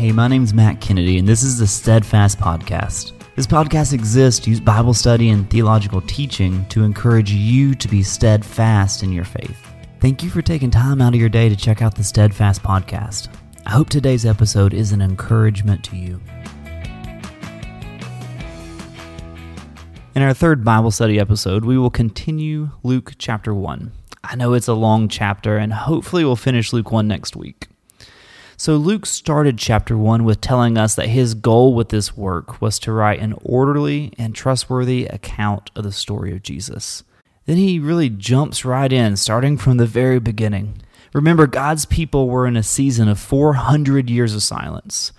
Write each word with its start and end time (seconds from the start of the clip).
Hey, 0.00 0.12
my 0.12 0.28
name's 0.28 0.54
Matt 0.54 0.80
Kennedy, 0.80 1.18
and 1.18 1.28
this 1.28 1.42
is 1.42 1.58
the 1.58 1.66
Steadfast 1.66 2.38
Podcast. 2.38 3.12
This 3.36 3.46
podcast 3.46 3.92
exists 3.92 4.42
to 4.42 4.48
use 4.48 4.58
Bible 4.58 4.94
study 4.94 5.28
and 5.28 5.50
theological 5.50 6.00
teaching 6.00 6.64
to 6.70 6.84
encourage 6.84 7.30
you 7.30 7.74
to 7.74 7.86
be 7.86 8.02
steadfast 8.02 9.02
in 9.02 9.12
your 9.12 9.26
faith. 9.26 9.58
Thank 10.00 10.22
you 10.22 10.30
for 10.30 10.40
taking 10.40 10.70
time 10.70 11.02
out 11.02 11.12
of 11.12 11.20
your 11.20 11.28
day 11.28 11.50
to 11.50 11.54
check 11.54 11.82
out 11.82 11.94
the 11.94 12.02
Steadfast 12.02 12.62
Podcast. 12.62 13.28
I 13.66 13.72
hope 13.72 13.90
today's 13.90 14.24
episode 14.24 14.72
is 14.72 14.92
an 14.92 15.02
encouragement 15.02 15.84
to 15.84 15.96
you. 15.96 16.18
In 20.14 20.22
our 20.22 20.32
third 20.32 20.64
Bible 20.64 20.92
study 20.92 21.20
episode, 21.20 21.66
we 21.66 21.76
will 21.76 21.90
continue 21.90 22.70
Luke 22.82 23.16
chapter 23.18 23.54
1. 23.54 23.92
I 24.24 24.36
know 24.36 24.54
it's 24.54 24.68
a 24.68 24.72
long 24.72 25.08
chapter, 25.08 25.58
and 25.58 25.74
hopefully 25.74 26.24
we'll 26.24 26.36
finish 26.36 26.72
Luke 26.72 26.90
1 26.90 27.06
next 27.06 27.36
week. 27.36 27.69
So, 28.60 28.76
Luke 28.76 29.06
started 29.06 29.56
chapter 29.56 29.96
1 29.96 30.22
with 30.22 30.42
telling 30.42 30.76
us 30.76 30.94
that 30.96 31.08
his 31.08 31.32
goal 31.32 31.74
with 31.74 31.88
this 31.88 32.14
work 32.14 32.60
was 32.60 32.78
to 32.80 32.92
write 32.92 33.18
an 33.18 33.34
orderly 33.40 34.12
and 34.18 34.34
trustworthy 34.34 35.06
account 35.06 35.70
of 35.74 35.82
the 35.82 35.92
story 35.92 36.32
of 36.32 36.42
Jesus. 36.42 37.02
Then 37.46 37.56
he 37.56 37.78
really 37.78 38.10
jumps 38.10 38.62
right 38.62 38.92
in, 38.92 39.16
starting 39.16 39.56
from 39.56 39.78
the 39.78 39.86
very 39.86 40.18
beginning. 40.18 40.82
Remember, 41.14 41.46
God's 41.46 41.86
people 41.86 42.28
were 42.28 42.46
in 42.46 42.54
a 42.54 42.62
season 42.62 43.08
of 43.08 43.18
400 43.18 44.10
years 44.10 44.34
of 44.34 44.42
silence. 44.42 45.12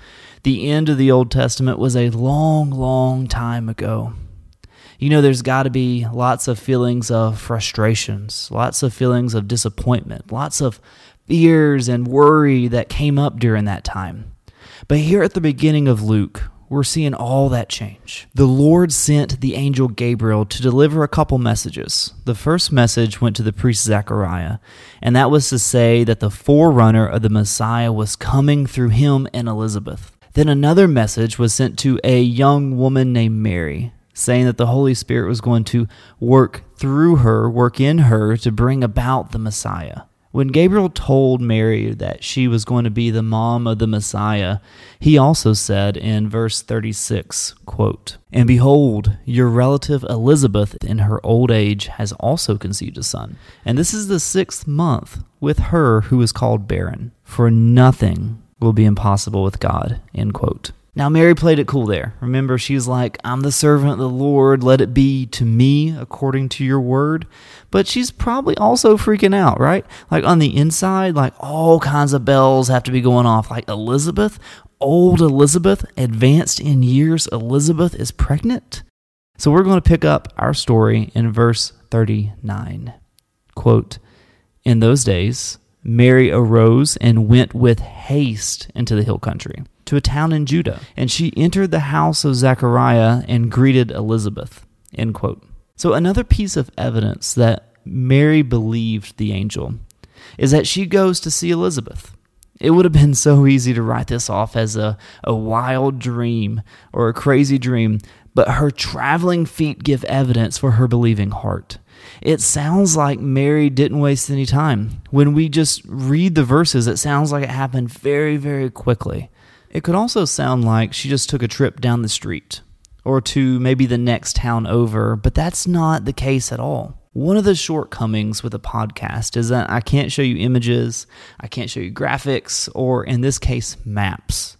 The 0.43 0.69
end 0.69 0.87
of 0.87 0.99
the 0.99 1.09
Old 1.09 1.31
Testament 1.31 1.79
was 1.79 1.95
a 1.95 2.11
long, 2.11 2.69
long 2.69 3.25
time 3.25 3.69
ago. 3.69 4.13
You 4.99 5.09
know, 5.09 5.23
there's 5.23 5.41
got 5.41 5.63
to 5.63 5.71
be 5.71 6.05
lots 6.13 6.47
of 6.47 6.59
feelings 6.59 7.09
of 7.09 7.39
frustrations, 7.39 8.51
lots 8.51 8.83
of 8.83 8.93
feelings 8.93 9.33
of 9.33 9.47
disappointment, 9.47 10.31
lots 10.31 10.61
of 10.61 10.79
fears 11.25 11.87
and 11.87 12.07
worry 12.07 12.67
that 12.67 12.89
came 12.89 13.17
up 13.17 13.39
during 13.39 13.65
that 13.65 13.83
time. 13.83 14.31
But 14.87 14.99
here 14.99 15.23
at 15.23 15.33
the 15.33 15.41
beginning 15.41 15.87
of 15.87 16.03
Luke, 16.03 16.49
we're 16.71 16.83
seeing 16.83 17.13
all 17.13 17.49
that 17.49 17.67
change. 17.67 18.27
The 18.33 18.45
Lord 18.45 18.93
sent 18.93 19.41
the 19.41 19.55
angel 19.55 19.89
Gabriel 19.89 20.45
to 20.45 20.61
deliver 20.61 21.03
a 21.03 21.09
couple 21.09 21.37
messages. 21.37 22.13
The 22.23 22.33
first 22.33 22.71
message 22.71 23.19
went 23.19 23.35
to 23.35 23.43
the 23.43 23.51
priest 23.51 23.83
Zechariah, 23.83 24.59
and 25.01 25.13
that 25.13 25.29
was 25.29 25.49
to 25.49 25.59
say 25.59 26.05
that 26.05 26.21
the 26.21 26.29
forerunner 26.29 27.05
of 27.05 27.23
the 27.23 27.29
Messiah 27.29 27.91
was 27.91 28.15
coming 28.15 28.65
through 28.65 28.89
him 28.89 29.27
and 29.33 29.49
Elizabeth. 29.49 30.17
Then 30.33 30.47
another 30.47 30.87
message 30.87 31.37
was 31.37 31.53
sent 31.53 31.77
to 31.79 31.99
a 32.05 32.21
young 32.21 32.77
woman 32.77 33.11
named 33.11 33.35
Mary, 33.35 33.91
saying 34.13 34.45
that 34.45 34.55
the 34.55 34.67
Holy 34.67 34.93
Spirit 34.93 35.27
was 35.27 35.41
going 35.41 35.65
to 35.65 35.89
work 36.21 36.63
through 36.77 37.17
her, 37.17 37.49
work 37.49 37.81
in 37.81 37.97
her 37.97 38.37
to 38.37 38.49
bring 38.49 38.81
about 38.81 39.33
the 39.33 39.39
Messiah. 39.39 40.03
When 40.31 40.47
Gabriel 40.47 40.89
told 40.89 41.41
Mary 41.41 41.93
that 41.93 42.23
she 42.23 42.47
was 42.47 42.63
going 42.63 42.85
to 42.85 42.89
be 42.89 43.09
the 43.09 43.21
mom 43.21 43.67
of 43.67 43.79
the 43.79 43.87
Messiah, 43.87 44.59
he 44.97 45.17
also 45.17 45.51
said 45.51 45.97
in 45.97 46.29
verse 46.29 46.61
36, 46.61 47.55
quote, 47.65 48.15
And 48.31 48.47
behold, 48.47 49.17
your 49.25 49.49
relative 49.49 50.05
Elizabeth 50.09 50.77
in 50.85 50.99
her 50.99 51.19
old 51.25 51.51
age 51.51 51.87
has 51.87 52.13
also 52.13 52.57
conceived 52.57 52.97
a 52.97 53.03
son. 53.03 53.35
And 53.65 53.77
this 53.77 53.93
is 53.93 54.07
the 54.07 54.21
sixth 54.21 54.65
month 54.65 55.21
with 55.41 55.59
her 55.59 56.01
who 56.01 56.21
is 56.21 56.31
called 56.31 56.65
barren, 56.65 57.11
for 57.23 57.51
nothing 57.51 58.41
will 58.61 58.73
be 58.73 58.85
impossible 58.85 59.43
with 59.43 59.59
God, 59.59 59.99
end 60.15 60.33
quote. 60.33 60.71
Now, 60.93 61.07
Mary 61.07 61.33
played 61.35 61.57
it 61.57 61.67
cool 61.67 61.85
there. 61.85 62.15
Remember, 62.19 62.57
she's 62.57 62.85
like, 62.85 63.17
I'm 63.23 63.41
the 63.41 63.51
servant 63.51 63.93
of 63.93 63.97
the 63.97 64.09
Lord. 64.09 64.61
Let 64.61 64.81
it 64.81 64.93
be 64.93 65.25
to 65.27 65.45
me 65.45 65.95
according 65.97 66.49
to 66.49 66.65
your 66.65 66.81
word. 66.81 67.27
But 67.69 67.87
she's 67.87 68.11
probably 68.11 68.57
also 68.57 68.97
freaking 68.97 69.33
out, 69.33 69.57
right? 69.57 69.85
Like 70.09 70.25
on 70.25 70.39
the 70.39 70.55
inside, 70.55 71.15
like 71.15 71.33
all 71.39 71.79
kinds 71.79 72.11
of 72.11 72.25
bells 72.25 72.67
have 72.67 72.83
to 72.83 72.91
be 72.91 72.99
going 72.99 73.25
off. 73.25 73.49
Like 73.49 73.69
Elizabeth, 73.69 74.37
old 74.81 75.21
Elizabeth, 75.21 75.85
advanced 75.95 76.59
in 76.59 76.83
years, 76.83 77.25
Elizabeth 77.27 77.95
is 77.95 78.11
pregnant. 78.11 78.83
So 79.37 79.49
we're 79.49 79.63
going 79.63 79.81
to 79.81 79.89
pick 79.89 80.03
up 80.03 80.33
our 80.37 80.53
story 80.53 81.09
in 81.15 81.31
verse 81.31 81.71
39. 81.89 82.93
Quote, 83.55 83.97
In 84.65 84.81
those 84.81 85.05
days, 85.05 85.57
Mary 85.85 86.31
arose 86.31 86.97
and 86.97 87.29
went 87.29 87.53
with 87.53 87.79
haste 87.79 88.69
into 88.75 88.93
the 88.93 89.03
hill 89.03 89.19
country 89.19 89.63
to 89.91 89.97
a 89.97 90.01
town 90.01 90.31
in 90.31 90.45
Judah, 90.45 90.79
and 90.95 91.11
she 91.11 91.33
entered 91.35 91.69
the 91.69 91.81
house 91.81 92.23
of 92.23 92.37
Zechariah 92.37 93.23
and 93.27 93.51
greeted 93.51 93.91
Elizabeth. 93.91 94.65
End 94.95 95.13
quote. 95.13 95.43
So, 95.75 95.91
another 95.91 96.23
piece 96.23 96.55
of 96.55 96.71
evidence 96.77 97.33
that 97.33 97.73
Mary 97.83 98.41
believed 98.41 99.17
the 99.17 99.33
angel 99.33 99.73
is 100.37 100.51
that 100.51 100.65
she 100.65 100.85
goes 100.85 101.19
to 101.19 101.29
see 101.29 101.51
Elizabeth. 101.51 102.15
It 102.57 102.69
would 102.69 102.85
have 102.85 102.93
been 102.93 103.13
so 103.15 103.45
easy 103.45 103.73
to 103.73 103.81
write 103.81 104.07
this 104.07 104.29
off 104.29 104.55
as 104.55 104.77
a, 104.77 104.97
a 105.25 105.35
wild 105.35 105.99
dream 105.99 106.61
or 106.93 107.09
a 107.09 107.13
crazy 107.13 107.57
dream, 107.57 107.99
but 108.33 108.51
her 108.51 108.71
traveling 108.71 109.45
feet 109.45 109.83
give 109.83 110.05
evidence 110.05 110.57
for 110.57 110.71
her 110.71 110.87
believing 110.87 111.31
heart. 111.31 111.79
It 112.21 112.39
sounds 112.39 112.95
like 112.95 113.19
Mary 113.19 113.69
didn't 113.69 113.99
waste 113.99 114.29
any 114.29 114.45
time. 114.45 115.01
When 115.09 115.33
we 115.33 115.49
just 115.49 115.81
read 115.85 116.35
the 116.35 116.45
verses, 116.45 116.87
it 116.87 116.95
sounds 116.95 117.33
like 117.33 117.43
it 117.43 117.49
happened 117.49 117.91
very, 117.91 118.37
very 118.37 118.69
quickly. 118.69 119.29
It 119.71 119.83
could 119.83 119.95
also 119.95 120.25
sound 120.25 120.65
like 120.65 120.93
she 120.93 121.07
just 121.07 121.29
took 121.29 121.41
a 121.41 121.47
trip 121.47 121.79
down 121.79 122.01
the 122.01 122.09
street 122.09 122.61
or 123.05 123.21
to 123.21 123.59
maybe 123.59 123.85
the 123.85 123.97
next 123.97 124.35
town 124.35 124.67
over, 124.67 125.15
but 125.15 125.33
that's 125.33 125.65
not 125.65 126.03
the 126.03 126.13
case 126.13 126.51
at 126.51 126.59
all. 126.59 126.99
One 127.13 127.37
of 127.37 127.45
the 127.45 127.55
shortcomings 127.55 128.43
with 128.43 128.53
a 128.53 128.59
podcast 128.59 129.37
is 129.37 129.49
that 129.49 129.69
I 129.69 129.79
can't 129.79 130.11
show 130.11 130.21
you 130.21 130.37
images, 130.37 131.07
I 131.39 131.47
can't 131.47 131.69
show 131.69 131.79
you 131.79 131.91
graphics, 131.91 132.69
or 132.75 133.03
in 133.03 133.21
this 133.21 133.39
case, 133.39 133.77
maps. 133.85 134.57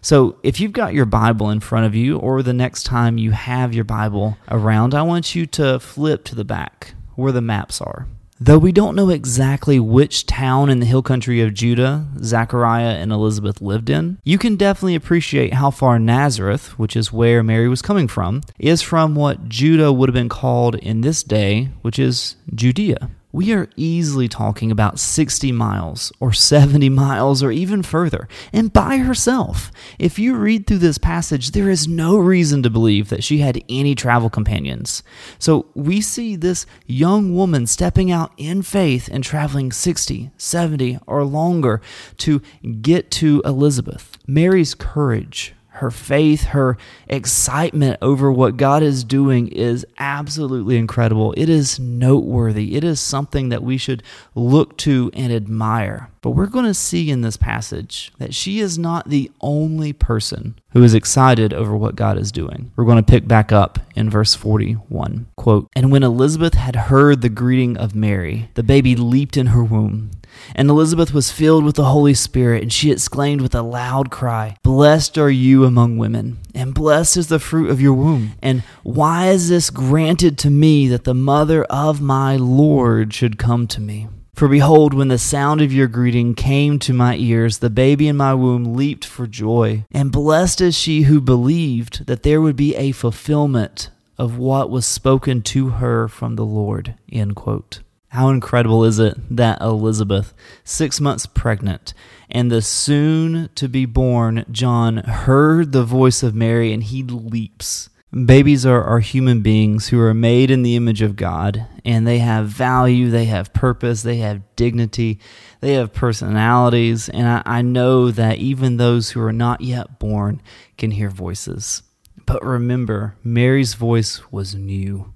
So 0.00 0.38
if 0.42 0.58
you've 0.58 0.72
got 0.72 0.94
your 0.94 1.06
Bible 1.06 1.50
in 1.50 1.60
front 1.60 1.86
of 1.86 1.94
you, 1.94 2.18
or 2.18 2.42
the 2.42 2.52
next 2.52 2.84
time 2.84 3.18
you 3.18 3.32
have 3.32 3.74
your 3.74 3.84
Bible 3.84 4.36
around, 4.48 4.94
I 4.94 5.02
want 5.02 5.34
you 5.34 5.46
to 5.46 5.78
flip 5.78 6.24
to 6.24 6.34
the 6.34 6.44
back 6.44 6.94
where 7.14 7.32
the 7.32 7.40
maps 7.40 7.80
are. 7.80 8.06
Though 8.44 8.58
we 8.58 8.72
don't 8.72 8.96
know 8.96 9.10
exactly 9.10 9.78
which 9.78 10.26
town 10.26 10.68
in 10.68 10.80
the 10.80 10.86
hill 10.86 11.00
country 11.00 11.40
of 11.42 11.54
Judah 11.54 12.08
Zechariah 12.24 12.96
and 12.96 13.12
Elizabeth 13.12 13.62
lived 13.62 13.88
in, 13.88 14.18
you 14.24 14.36
can 14.36 14.56
definitely 14.56 14.96
appreciate 14.96 15.54
how 15.54 15.70
far 15.70 16.00
Nazareth, 16.00 16.76
which 16.76 16.96
is 16.96 17.12
where 17.12 17.44
Mary 17.44 17.68
was 17.68 17.82
coming 17.82 18.08
from, 18.08 18.40
is 18.58 18.82
from 18.82 19.14
what 19.14 19.48
Judah 19.48 19.92
would 19.92 20.08
have 20.08 20.14
been 20.14 20.28
called 20.28 20.74
in 20.74 21.02
this 21.02 21.22
day, 21.22 21.70
which 21.82 22.00
is 22.00 22.34
Judea 22.52 23.10
we 23.32 23.52
are 23.52 23.68
easily 23.76 24.28
talking 24.28 24.70
about 24.70 24.98
60 24.98 25.50
miles 25.52 26.12
or 26.20 26.32
70 26.32 26.88
miles 26.90 27.42
or 27.42 27.50
even 27.50 27.82
further, 27.82 28.28
and 28.52 28.72
by 28.72 28.98
herself. 28.98 29.72
If 29.98 30.18
you 30.18 30.36
read 30.36 30.66
through 30.66 30.78
this 30.78 30.98
passage, 30.98 31.52
there 31.52 31.70
is 31.70 31.88
no 31.88 32.18
reason 32.18 32.62
to 32.62 32.70
believe 32.70 33.08
that 33.08 33.24
she 33.24 33.38
had 33.38 33.62
any 33.68 33.94
travel 33.94 34.28
companions. 34.28 35.02
So 35.38 35.66
we 35.74 36.00
see 36.00 36.36
this 36.36 36.66
young 36.86 37.34
woman 37.34 37.66
stepping 37.66 38.10
out 38.10 38.32
in 38.36 38.62
faith 38.62 39.08
and 39.10 39.24
traveling 39.24 39.72
60, 39.72 40.30
70, 40.36 40.98
or 41.06 41.24
longer 41.24 41.80
to 42.18 42.42
get 42.80 43.10
to 43.12 43.42
Elizabeth. 43.44 44.18
Mary's 44.26 44.74
courage, 44.74 45.54
her 45.74 45.90
faith, 45.90 46.44
her 46.44 46.76
excitement 47.08 47.98
over 48.02 48.30
what 48.30 48.56
God 48.56 48.82
is 48.82 49.04
doing 49.04 49.48
is 49.48 49.86
absolutely 49.98 50.76
incredible. 50.76 51.34
It 51.36 51.48
is 51.48 51.80
noteworthy. 51.80 52.76
It 52.76 52.84
is 52.84 53.00
something 53.00 53.48
that 53.48 53.62
we 53.62 53.78
should 53.78 54.02
look 54.34 54.76
to 54.78 55.10
and 55.14 55.32
admire. 55.32 56.11
But 56.22 56.30
we're 56.30 56.46
going 56.46 56.66
to 56.66 56.72
see 56.72 57.10
in 57.10 57.22
this 57.22 57.36
passage 57.36 58.12
that 58.18 58.32
she 58.32 58.60
is 58.60 58.78
not 58.78 59.08
the 59.08 59.30
only 59.40 59.92
person 59.92 60.54
who 60.70 60.84
is 60.84 60.94
excited 60.94 61.52
over 61.52 61.76
what 61.76 61.96
God 61.96 62.16
is 62.16 62.30
doing. 62.30 62.70
We're 62.76 62.84
going 62.84 63.02
to 63.02 63.02
pick 63.02 63.26
back 63.26 63.50
up 63.50 63.80
in 63.96 64.08
verse 64.08 64.36
41. 64.36 65.26
Quote, 65.36 65.68
And 65.74 65.90
when 65.90 66.04
Elizabeth 66.04 66.54
had 66.54 66.76
heard 66.76 67.22
the 67.22 67.28
greeting 67.28 67.76
of 67.76 67.96
Mary, 67.96 68.50
the 68.54 68.62
baby 68.62 68.94
leaped 68.94 69.36
in 69.36 69.48
her 69.48 69.64
womb. 69.64 70.12
And 70.54 70.70
Elizabeth 70.70 71.12
was 71.12 71.32
filled 71.32 71.64
with 71.64 71.74
the 71.74 71.86
Holy 71.86 72.14
Spirit, 72.14 72.62
and 72.62 72.72
she 72.72 72.90
exclaimed 72.90 73.40
with 73.40 73.54
a 73.54 73.62
loud 73.62 74.10
cry, 74.10 74.56
Blessed 74.62 75.18
are 75.18 75.30
you 75.30 75.64
among 75.64 75.98
women, 75.98 76.38
and 76.54 76.72
blessed 76.72 77.16
is 77.16 77.26
the 77.26 77.38
fruit 77.40 77.68
of 77.68 77.80
your 77.80 77.94
womb. 77.94 78.32
And 78.40 78.62
why 78.82 79.28
is 79.28 79.48
this 79.48 79.70
granted 79.70 80.38
to 80.38 80.50
me 80.50 80.88
that 80.88 81.04
the 81.04 81.14
mother 81.14 81.64
of 81.64 82.00
my 82.00 82.36
Lord 82.36 83.12
should 83.12 83.38
come 83.38 83.66
to 83.66 83.80
me? 83.80 84.08
For 84.34 84.48
behold, 84.48 84.94
when 84.94 85.08
the 85.08 85.18
sound 85.18 85.60
of 85.60 85.72
your 85.72 85.86
greeting 85.86 86.34
came 86.34 86.78
to 86.80 86.92
my 86.94 87.16
ears, 87.16 87.58
the 87.58 87.70
baby 87.70 88.08
in 88.08 88.16
my 88.16 88.34
womb 88.34 88.74
leaped 88.74 89.04
for 89.04 89.26
joy. 89.26 89.84
And 89.92 90.10
blessed 90.10 90.60
is 90.60 90.74
she 90.74 91.02
who 91.02 91.20
believed 91.20 92.06
that 92.06 92.22
there 92.22 92.40
would 92.40 92.56
be 92.56 92.74
a 92.74 92.92
fulfillment 92.92 93.90
of 94.18 94.38
what 94.38 94.70
was 94.70 94.86
spoken 94.86 95.42
to 95.42 95.70
her 95.70 96.08
from 96.08 96.36
the 96.36 96.44
Lord. 96.46 96.94
End 97.10 97.36
quote. 97.36 97.80
How 98.08 98.28
incredible 98.28 98.84
is 98.84 98.98
it 98.98 99.16
that 99.36 99.60
Elizabeth, 99.60 100.34
six 100.64 101.00
months 101.00 101.24
pregnant, 101.24 101.94
and 102.30 102.50
the 102.50 102.62
soon 102.62 103.48
to 103.54 103.68
be 103.68 103.86
born 103.86 104.44
John 104.50 104.98
heard 104.98 105.72
the 105.72 105.84
voice 105.84 106.22
of 106.22 106.34
Mary 106.34 106.72
and 106.72 106.82
he 106.82 107.02
leaps. 107.02 107.88
Babies 108.12 108.66
are, 108.66 108.84
are 108.84 109.00
human 109.00 109.40
beings 109.40 109.88
who 109.88 109.98
are 109.98 110.12
made 110.12 110.50
in 110.50 110.62
the 110.62 110.76
image 110.76 111.00
of 111.00 111.16
God, 111.16 111.66
and 111.82 112.06
they 112.06 112.18
have 112.18 112.46
value, 112.46 113.08
they 113.08 113.24
have 113.24 113.54
purpose, 113.54 114.02
they 114.02 114.16
have 114.16 114.42
dignity, 114.54 115.18
they 115.60 115.72
have 115.74 115.94
personalities. 115.94 117.08
And 117.08 117.26
I, 117.26 117.42
I 117.46 117.62
know 117.62 118.10
that 118.10 118.36
even 118.36 118.76
those 118.76 119.12
who 119.12 119.22
are 119.22 119.32
not 119.32 119.62
yet 119.62 119.98
born 119.98 120.42
can 120.76 120.90
hear 120.90 121.08
voices. 121.08 121.84
But 122.26 122.44
remember, 122.44 123.16
Mary's 123.24 123.72
voice 123.72 124.30
was 124.30 124.54
new. 124.54 125.14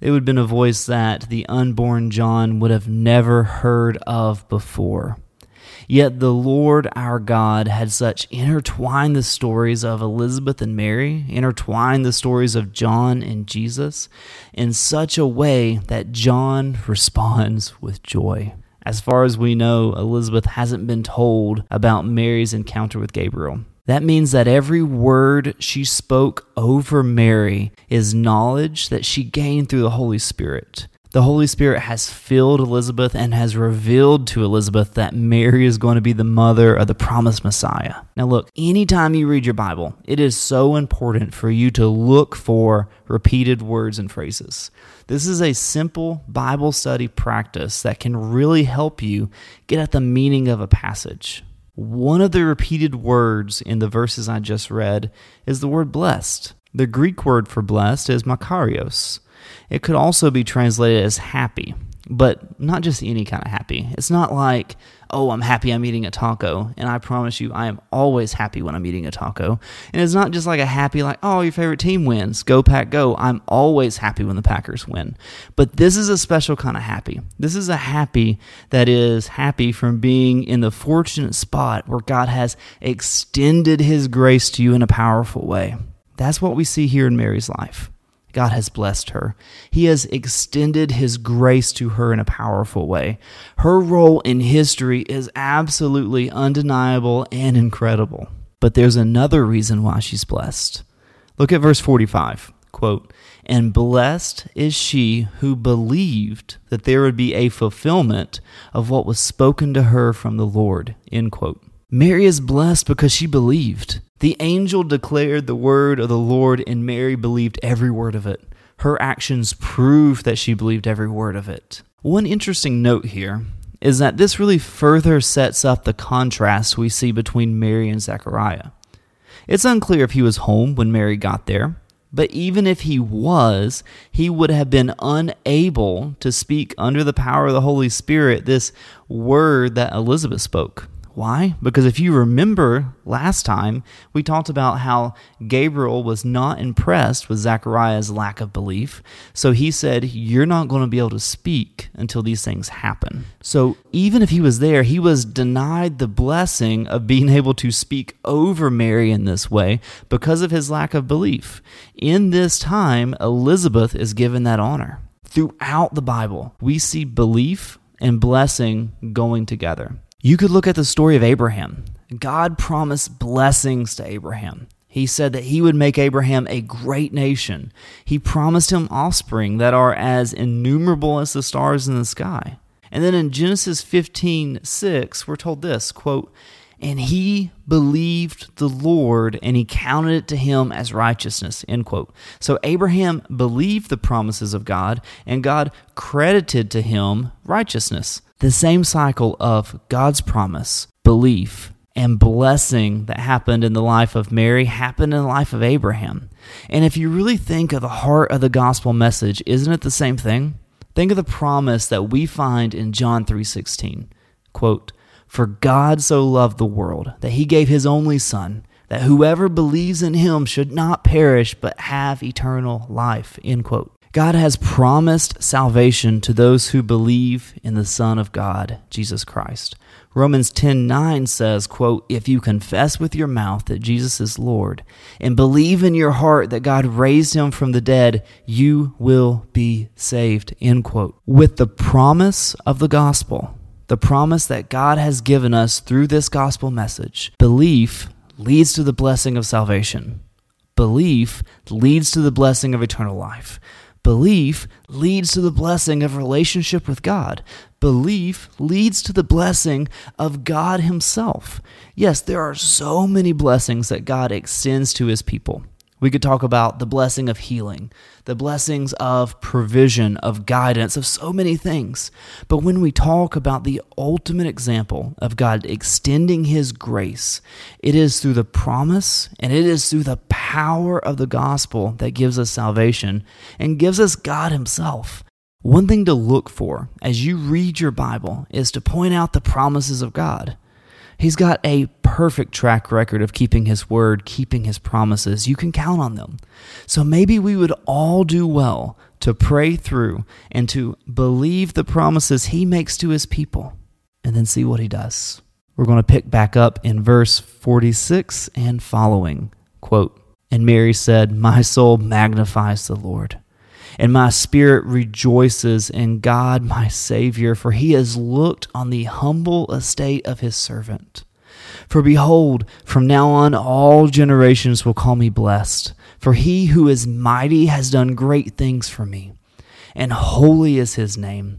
It 0.00 0.10
would 0.10 0.22
have 0.22 0.24
been 0.24 0.38
a 0.38 0.46
voice 0.46 0.86
that 0.86 1.28
the 1.28 1.44
unborn 1.46 2.10
John 2.10 2.58
would 2.58 2.70
have 2.70 2.88
never 2.88 3.42
heard 3.42 3.98
of 4.06 4.48
before. 4.48 5.18
Yet 5.86 6.20
the 6.20 6.32
Lord 6.32 6.88
our 6.96 7.18
God 7.18 7.68
had 7.68 7.92
such 7.92 8.26
intertwined 8.30 9.14
the 9.14 9.22
stories 9.22 9.84
of 9.84 10.00
Elizabeth 10.00 10.62
and 10.62 10.76
Mary, 10.76 11.24
intertwined 11.28 12.04
the 12.04 12.12
stories 12.12 12.54
of 12.54 12.72
John 12.72 13.22
and 13.22 13.46
Jesus 13.46 14.08
in 14.52 14.72
such 14.72 15.18
a 15.18 15.26
way 15.26 15.78
that 15.88 16.12
John 16.12 16.78
responds 16.86 17.80
with 17.80 18.02
joy. 18.02 18.54
As 18.86 19.00
far 19.00 19.24
as 19.24 19.38
we 19.38 19.54
know, 19.54 19.94
Elizabeth 19.94 20.44
hasn't 20.44 20.86
been 20.86 21.02
told 21.02 21.64
about 21.70 22.04
Mary's 22.06 22.52
encounter 22.52 22.98
with 22.98 23.12
Gabriel. 23.14 23.60
That 23.86 24.02
means 24.02 24.32
that 24.32 24.48
every 24.48 24.82
word 24.82 25.56
she 25.58 25.84
spoke 25.84 26.48
over 26.56 27.02
Mary 27.02 27.72
is 27.88 28.14
knowledge 28.14 28.88
that 28.88 29.04
she 29.04 29.24
gained 29.24 29.68
through 29.68 29.82
the 29.82 29.90
Holy 29.90 30.18
Spirit 30.18 30.86
the 31.14 31.22
Holy 31.22 31.46
Spirit 31.46 31.78
has 31.78 32.12
filled 32.12 32.58
Elizabeth 32.58 33.14
and 33.14 33.32
has 33.32 33.56
revealed 33.56 34.26
to 34.26 34.42
Elizabeth 34.42 34.94
that 34.94 35.14
Mary 35.14 35.64
is 35.64 35.78
going 35.78 35.94
to 35.94 36.00
be 36.00 36.12
the 36.12 36.24
mother 36.24 36.74
of 36.74 36.88
the 36.88 36.94
promised 36.96 37.44
Messiah. 37.44 38.02
Now, 38.16 38.26
look, 38.26 38.50
anytime 38.56 39.14
you 39.14 39.28
read 39.28 39.46
your 39.46 39.54
Bible, 39.54 39.94
it 40.04 40.18
is 40.18 40.36
so 40.36 40.74
important 40.74 41.32
for 41.32 41.50
you 41.50 41.70
to 41.70 41.86
look 41.86 42.34
for 42.34 42.88
repeated 43.06 43.62
words 43.62 44.00
and 44.00 44.10
phrases. 44.10 44.72
This 45.06 45.24
is 45.24 45.40
a 45.40 45.52
simple 45.52 46.24
Bible 46.26 46.72
study 46.72 47.06
practice 47.06 47.82
that 47.82 48.00
can 48.00 48.16
really 48.16 48.64
help 48.64 49.00
you 49.00 49.30
get 49.68 49.78
at 49.78 49.92
the 49.92 50.00
meaning 50.00 50.48
of 50.48 50.60
a 50.60 50.66
passage. 50.66 51.44
One 51.76 52.22
of 52.22 52.32
the 52.32 52.44
repeated 52.44 52.96
words 52.96 53.62
in 53.62 53.78
the 53.78 53.88
verses 53.88 54.28
I 54.28 54.40
just 54.40 54.68
read 54.68 55.12
is 55.46 55.60
the 55.60 55.68
word 55.68 55.92
blessed. 55.92 56.54
The 56.74 56.88
Greek 56.88 57.24
word 57.24 57.46
for 57.46 57.62
blessed 57.62 58.10
is 58.10 58.24
makarios. 58.24 59.20
It 59.70 59.82
could 59.82 59.96
also 59.96 60.30
be 60.30 60.44
translated 60.44 61.04
as 61.04 61.18
happy, 61.18 61.74
but 62.08 62.60
not 62.60 62.82
just 62.82 63.02
any 63.02 63.24
kind 63.24 63.42
of 63.44 63.50
happy. 63.50 63.88
It's 63.92 64.10
not 64.10 64.32
like, 64.32 64.76
oh, 65.10 65.30
I'm 65.30 65.40
happy 65.40 65.70
I'm 65.70 65.84
eating 65.84 66.04
a 66.04 66.10
taco. 66.10 66.70
And 66.76 66.88
I 66.88 66.98
promise 66.98 67.40
you, 67.40 67.52
I 67.52 67.66
am 67.66 67.80
always 67.92 68.32
happy 68.32 68.62
when 68.62 68.74
I'm 68.74 68.84
eating 68.84 69.06
a 69.06 69.10
taco. 69.10 69.58
And 69.92 70.02
it's 70.02 70.12
not 70.12 70.32
just 70.32 70.46
like 70.46 70.60
a 70.60 70.66
happy, 70.66 71.02
like, 71.02 71.18
oh, 71.22 71.40
your 71.40 71.52
favorite 71.52 71.80
team 71.80 72.04
wins. 72.04 72.42
Go, 72.42 72.62
Pack, 72.62 72.90
go. 72.90 73.16
I'm 73.16 73.40
always 73.48 73.98
happy 73.98 74.24
when 74.24 74.36
the 74.36 74.42
Packers 74.42 74.86
win. 74.88 75.16
But 75.56 75.76
this 75.76 75.96
is 75.96 76.08
a 76.08 76.18
special 76.18 76.56
kind 76.56 76.76
of 76.76 76.82
happy. 76.82 77.20
This 77.38 77.54
is 77.54 77.68
a 77.68 77.76
happy 77.76 78.38
that 78.70 78.88
is 78.88 79.28
happy 79.28 79.72
from 79.72 80.00
being 80.00 80.44
in 80.44 80.60
the 80.60 80.72
fortunate 80.72 81.34
spot 81.34 81.88
where 81.88 82.00
God 82.00 82.28
has 82.28 82.56
extended 82.80 83.80
his 83.80 84.08
grace 84.08 84.50
to 84.50 84.62
you 84.62 84.74
in 84.74 84.82
a 84.82 84.88
powerful 84.88 85.46
way. 85.46 85.76
That's 86.16 86.42
what 86.42 86.56
we 86.56 86.64
see 86.64 86.86
here 86.86 87.06
in 87.06 87.16
Mary's 87.16 87.48
life. 87.48 87.90
God 88.34 88.52
has 88.52 88.68
blessed 88.68 89.10
her. 89.10 89.34
He 89.70 89.86
has 89.86 90.04
extended 90.06 90.90
His 90.90 91.16
grace 91.16 91.72
to 91.74 91.90
her 91.90 92.12
in 92.12 92.20
a 92.20 92.24
powerful 92.24 92.86
way. 92.86 93.18
Her 93.58 93.80
role 93.80 94.20
in 94.20 94.40
history 94.40 95.02
is 95.02 95.30
absolutely 95.34 96.30
undeniable 96.30 97.26
and 97.32 97.56
incredible. 97.56 98.28
But 98.60 98.74
there's 98.74 98.96
another 98.96 99.44
reason 99.46 99.82
why 99.82 100.00
she's 100.00 100.24
blessed. 100.24 100.82
Look 101.38 101.52
at 101.52 101.60
verse 101.60 101.80
45. 101.80 102.52
Quote, 102.72 103.12
and 103.46 103.72
blessed 103.72 104.48
is 104.54 104.74
she 104.74 105.28
who 105.40 105.54
believed 105.54 106.56
that 106.70 106.84
there 106.84 107.02
would 107.02 107.16
be 107.16 107.34
a 107.34 107.48
fulfillment 107.48 108.40
of 108.72 108.90
what 108.90 109.06
was 109.06 109.20
spoken 109.20 109.74
to 109.74 109.84
her 109.84 110.12
from 110.12 110.36
the 110.36 110.46
Lord. 110.46 110.94
End 111.12 111.30
quote. 111.30 111.62
Mary 111.94 112.24
is 112.24 112.40
blessed 112.40 112.88
because 112.88 113.12
she 113.12 113.24
believed. 113.24 114.00
The 114.18 114.36
angel 114.40 114.82
declared 114.82 115.46
the 115.46 115.54
word 115.54 116.00
of 116.00 116.08
the 116.08 116.18
Lord, 116.18 116.60
and 116.66 116.84
Mary 116.84 117.14
believed 117.14 117.60
every 117.62 117.88
word 117.88 118.16
of 118.16 118.26
it. 118.26 118.42
Her 118.78 119.00
actions 119.00 119.52
prove 119.52 120.24
that 120.24 120.36
she 120.36 120.54
believed 120.54 120.88
every 120.88 121.06
word 121.06 121.36
of 121.36 121.48
it. 121.48 121.82
One 122.02 122.26
interesting 122.26 122.82
note 122.82 123.04
here 123.04 123.44
is 123.80 124.00
that 124.00 124.16
this 124.16 124.40
really 124.40 124.58
further 124.58 125.20
sets 125.20 125.64
up 125.64 125.84
the 125.84 125.92
contrast 125.92 126.76
we 126.76 126.88
see 126.88 127.12
between 127.12 127.60
Mary 127.60 127.88
and 127.88 128.02
Zechariah. 128.02 128.70
It's 129.46 129.64
unclear 129.64 130.02
if 130.02 130.10
he 130.10 130.22
was 130.22 130.38
home 130.38 130.74
when 130.74 130.90
Mary 130.90 131.16
got 131.16 131.46
there, 131.46 131.76
but 132.12 132.28
even 132.32 132.66
if 132.66 132.80
he 132.80 132.98
was, 132.98 133.84
he 134.10 134.28
would 134.28 134.50
have 134.50 134.68
been 134.68 134.94
unable 134.98 136.16
to 136.18 136.32
speak 136.32 136.74
under 136.76 137.04
the 137.04 137.12
power 137.12 137.46
of 137.46 137.52
the 137.52 137.60
Holy 137.60 137.88
Spirit 137.88 138.46
this 138.46 138.72
word 139.06 139.76
that 139.76 139.92
Elizabeth 139.92 140.42
spoke. 140.42 140.88
Why? 141.14 141.54
Because 141.62 141.86
if 141.86 142.00
you 142.00 142.12
remember 142.12 142.92
last 143.04 143.46
time, 143.46 143.84
we 144.12 144.24
talked 144.24 144.48
about 144.48 144.80
how 144.80 145.14
Gabriel 145.46 146.02
was 146.02 146.24
not 146.24 146.58
impressed 146.58 147.28
with 147.28 147.38
Zechariah's 147.38 148.10
lack 148.10 148.40
of 148.40 148.52
belief. 148.52 149.00
So 149.32 149.52
he 149.52 149.70
said, 149.70 150.04
You're 150.04 150.44
not 150.44 150.66
going 150.66 150.82
to 150.82 150.88
be 150.88 150.98
able 150.98 151.10
to 151.10 151.20
speak 151.20 151.88
until 151.94 152.22
these 152.22 152.44
things 152.44 152.68
happen. 152.68 153.26
So 153.40 153.76
even 153.92 154.22
if 154.22 154.30
he 154.30 154.40
was 154.40 154.58
there, 154.58 154.82
he 154.82 154.98
was 154.98 155.24
denied 155.24 155.98
the 155.98 156.08
blessing 156.08 156.88
of 156.88 157.06
being 157.06 157.28
able 157.28 157.54
to 157.54 157.70
speak 157.70 158.16
over 158.24 158.68
Mary 158.68 159.12
in 159.12 159.24
this 159.24 159.48
way 159.48 159.80
because 160.08 160.42
of 160.42 160.50
his 160.50 160.70
lack 160.70 160.94
of 160.94 161.06
belief. 161.06 161.62
In 161.94 162.30
this 162.30 162.58
time, 162.58 163.14
Elizabeth 163.20 163.94
is 163.94 164.14
given 164.14 164.42
that 164.42 164.58
honor. 164.58 165.00
Throughout 165.24 165.94
the 165.94 166.02
Bible, 166.02 166.56
we 166.60 166.78
see 166.78 167.04
belief 167.04 167.78
and 168.00 168.20
blessing 168.20 168.92
going 169.12 169.46
together. 169.46 169.96
You 170.26 170.38
could 170.38 170.50
look 170.50 170.66
at 170.66 170.74
the 170.74 170.86
story 170.86 171.16
of 171.16 171.22
Abraham. 171.22 171.84
God 172.18 172.56
promised 172.56 173.18
blessings 173.18 173.94
to 173.96 174.06
Abraham. 174.06 174.68
He 174.88 175.06
said 175.06 175.34
that 175.34 175.44
he 175.44 175.60
would 175.60 175.74
make 175.74 175.98
Abraham 175.98 176.46
a 176.48 176.62
great 176.62 177.12
nation. 177.12 177.74
He 178.06 178.18
promised 178.18 178.72
him 178.72 178.88
offspring 178.90 179.58
that 179.58 179.74
are 179.74 179.92
as 179.92 180.32
innumerable 180.32 181.18
as 181.18 181.34
the 181.34 181.42
stars 181.42 181.88
in 181.88 181.98
the 181.98 182.06
sky. 182.06 182.56
And 182.90 183.04
then 183.04 183.12
in 183.12 183.32
Genesis 183.32 183.82
15 183.82 184.60
6, 184.62 185.28
we're 185.28 185.36
told 185.36 185.60
this 185.60 185.92
quote, 185.92 186.32
and 186.84 187.00
he 187.00 187.50
believed 187.66 188.54
the 188.56 188.68
Lord 188.68 189.38
and 189.42 189.56
he 189.56 189.64
counted 189.64 190.12
it 190.12 190.28
to 190.28 190.36
him 190.36 190.70
as 190.70 190.92
righteousness. 190.92 191.64
End 191.66 191.86
quote. 191.86 192.14
So 192.40 192.58
Abraham 192.62 193.22
believed 193.34 193.88
the 193.88 193.96
promises 193.96 194.52
of 194.52 194.66
God 194.66 195.00
and 195.24 195.42
God 195.42 195.72
credited 195.94 196.70
to 196.70 196.82
him 196.82 197.32
righteousness. 197.42 198.20
The 198.40 198.50
same 198.50 198.84
cycle 198.84 199.34
of 199.40 199.80
God's 199.88 200.20
promise, 200.20 200.86
belief, 201.04 201.72
and 201.96 202.18
blessing 202.18 203.06
that 203.06 203.18
happened 203.18 203.64
in 203.64 203.72
the 203.72 203.80
life 203.80 204.14
of 204.14 204.30
Mary 204.30 204.66
happened 204.66 205.14
in 205.14 205.22
the 205.22 205.26
life 205.26 205.54
of 205.54 205.62
Abraham. 205.62 206.28
And 206.68 206.84
if 206.84 206.98
you 206.98 207.08
really 207.08 207.38
think 207.38 207.72
of 207.72 207.80
the 207.80 207.88
heart 207.88 208.30
of 208.30 208.42
the 208.42 208.50
gospel 208.50 208.92
message, 208.92 209.42
isn't 209.46 209.72
it 209.72 209.80
the 209.80 209.90
same 209.90 210.18
thing? 210.18 210.58
Think 210.94 211.12
of 211.12 211.16
the 211.16 211.24
promise 211.24 211.86
that 211.86 212.10
we 212.10 212.26
find 212.26 212.74
in 212.74 212.92
John 212.92 213.24
3:16. 213.24 214.08
Quote, 214.52 214.92
"For 215.34 215.46
God 215.46 216.00
so 216.00 216.24
loved 216.24 216.58
the 216.58 216.64
world 216.64 217.12
that 217.20 217.32
he 217.32 217.44
gave 217.44 217.66
his 217.66 217.84
only 217.84 218.20
son, 218.20 218.64
that 218.88 219.02
whoever 219.02 219.48
believes 219.48 220.00
in 220.00 220.14
him 220.14 220.46
should 220.46 220.70
not 220.70 221.02
perish 221.02 221.56
but 221.60 221.80
have 221.80 222.22
eternal 222.22 222.86
life." 222.88 223.40
End 223.42 223.64
quote. 223.64 223.90
God 224.12 224.36
has 224.36 224.54
promised 224.54 225.42
salvation 225.42 226.20
to 226.20 226.32
those 226.32 226.68
who 226.68 226.84
believe 226.84 227.52
in 227.64 227.74
the 227.74 227.84
Son 227.84 228.16
of 228.16 228.30
God, 228.30 228.78
Jesus 228.88 229.24
Christ. 229.24 229.74
Romans 230.14 230.52
10:9 230.52 231.26
says, 231.26 231.66
quote, 231.66 232.04
"If 232.08 232.28
you 232.28 232.40
confess 232.40 233.00
with 233.00 233.16
your 233.16 233.26
mouth 233.26 233.64
that 233.64 233.82
Jesus 233.82 234.20
is 234.20 234.38
Lord 234.38 234.84
and 235.20 235.34
believe 235.34 235.82
in 235.82 235.96
your 235.96 236.12
heart 236.12 236.50
that 236.50 236.60
God 236.60 236.86
raised 236.86 237.34
him 237.34 237.50
from 237.50 237.72
the 237.72 237.80
dead, 237.80 238.22
you 238.46 238.94
will 239.00 239.46
be 239.52 239.88
saved." 239.96 240.54
End 240.60 240.84
quote. 240.84 241.16
With 241.26 241.56
the 241.56 241.66
promise 241.66 242.54
of 242.64 242.78
the 242.78 242.86
gospel, 242.86 243.58
the 243.86 243.96
promise 243.96 244.46
that 244.46 244.70
God 244.70 244.98
has 244.98 245.20
given 245.20 245.52
us 245.52 245.80
through 245.80 246.06
this 246.06 246.28
gospel 246.28 246.70
message, 246.70 247.32
belief 247.38 248.08
leads 248.38 248.72
to 248.74 248.82
the 248.82 248.92
blessing 248.92 249.36
of 249.36 249.46
salvation. 249.46 250.20
Belief 250.76 251.42
leads 251.70 252.10
to 252.12 252.20
the 252.20 252.32
blessing 252.32 252.74
of 252.74 252.82
eternal 252.82 253.16
life. 253.16 253.60
Belief 254.02 254.68
leads 254.88 255.32
to 255.32 255.40
the 255.40 255.50
blessing 255.50 256.02
of 256.02 256.16
relationship 256.16 256.86
with 256.86 257.02
God. 257.02 257.42
Belief 257.80 258.50
leads 258.58 259.02
to 259.02 259.12
the 259.12 259.24
blessing 259.24 259.88
of 260.18 260.44
God 260.44 260.80
Himself. 260.80 261.62
Yes, 261.94 262.20
there 262.20 262.42
are 262.42 262.54
so 262.54 263.06
many 263.06 263.32
blessings 263.32 263.88
that 263.88 264.04
God 264.04 264.30
extends 264.30 264.92
to 264.94 265.06
His 265.06 265.22
people. 265.22 265.64
We 266.04 266.10
could 266.10 266.20
talk 266.20 266.42
about 266.42 266.80
the 266.80 266.86
blessing 266.86 267.30
of 267.30 267.38
healing, 267.38 267.90
the 268.26 268.34
blessings 268.34 268.92
of 269.00 269.40
provision, 269.40 270.18
of 270.18 270.44
guidance, 270.44 270.98
of 270.98 271.06
so 271.06 271.32
many 271.32 271.56
things. 271.56 272.10
But 272.46 272.58
when 272.58 272.82
we 272.82 272.92
talk 272.92 273.36
about 273.36 273.64
the 273.64 273.80
ultimate 273.96 274.46
example 274.46 275.14
of 275.16 275.36
God 275.36 275.64
extending 275.64 276.44
His 276.44 276.72
grace, 276.72 277.40
it 277.78 277.94
is 277.94 278.20
through 278.20 278.34
the 278.34 278.44
promise 278.44 279.30
and 279.40 279.50
it 279.50 279.64
is 279.64 279.88
through 279.88 280.02
the 280.02 280.18
power 280.28 281.02
of 281.02 281.16
the 281.16 281.26
gospel 281.26 281.92
that 281.92 282.10
gives 282.10 282.38
us 282.38 282.50
salvation 282.50 283.24
and 283.58 283.78
gives 283.78 283.98
us 283.98 284.14
God 284.14 284.52
Himself. 284.52 285.24
One 285.62 285.88
thing 285.88 286.04
to 286.04 286.12
look 286.12 286.50
for 286.50 286.90
as 287.00 287.24
you 287.24 287.38
read 287.38 287.80
your 287.80 287.92
Bible 287.92 288.46
is 288.50 288.70
to 288.72 288.82
point 288.82 289.14
out 289.14 289.32
the 289.32 289.40
promises 289.40 290.02
of 290.02 290.12
God. 290.12 290.58
He's 291.18 291.36
got 291.36 291.60
a 291.64 291.86
perfect 292.02 292.52
track 292.52 292.90
record 292.92 293.22
of 293.22 293.32
keeping 293.32 293.66
his 293.66 293.88
word, 293.88 294.24
keeping 294.24 294.64
his 294.64 294.78
promises. 294.78 295.48
You 295.48 295.56
can 295.56 295.72
count 295.72 296.00
on 296.00 296.14
them. 296.14 296.38
So 296.86 297.04
maybe 297.04 297.38
we 297.38 297.56
would 297.56 297.72
all 297.86 298.24
do 298.24 298.46
well 298.46 298.98
to 299.20 299.34
pray 299.34 299.76
through 299.76 300.24
and 300.50 300.68
to 300.70 300.96
believe 301.12 301.74
the 301.74 301.84
promises 301.84 302.46
he 302.46 302.64
makes 302.64 302.96
to 302.98 303.10
his 303.10 303.26
people 303.26 303.72
and 304.22 304.34
then 304.34 304.46
see 304.46 304.64
what 304.64 304.80
he 304.80 304.88
does. 304.88 305.42
We're 305.76 305.86
going 305.86 305.98
to 305.98 306.02
pick 306.02 306.30
back 306.30 306.56
up 306.56 306.78
in 306.84 307.02
verse 307.02 307.38
46 307.40 308.48
and 308.54 308.82
following. 308.82 309.52
Quote, 309.80 310.20
And 310.50 310.64
Mary 310.64 310.92
said, 310.92 311.32
My 311.32 311.62
soul 311.62 311.96
magnifies 311.96 312.86
the 312.86 312.96
Lord 312.96 313.40
and 313.98 314.12
my 314.12 314.30
spirit 314.30 314.84
rejoices 314.84 315.90
in 315.90 316.20
God 316.20 316.62
my 316.62 316.88
Savior, 316.88 317.54
for 317.54 317.72
he 317.72 317.92
has 317.92 318.16
looked 318.16 318.68
on 318.74 318.90
the 318.90 319.04
humble 319.04 319.72
estate 319.72 320.26
of 320.26 320.40
his 320.40 320.56
servant. 320.56 321.24
For 321.88 322.02
behold, 322.02 322.64
from 322.84 323.06
now 323.06 323.28
on 323.28 323.54
all 323.54 324.08
generations 324.08 324.84
will 324.84 324.94
call 324.94 325.16
me 325.16 325.28
blessed, 325.28 325.92
for 326.18 326.32
he 326.32 326.66
who 326.66 326.88
is 326.88 327.06
mighty 327.06 327.66
has 327.66 327.90
done 327.90 328.14
great 328.14 328.56
things 328.56 328.88
for 328.88 329.06
me, 329.06 329.32
and 329.94 330.12
holy 330.12 330.78
is 330.78 330.94
his 330.94 331.16
name 331.16 331.58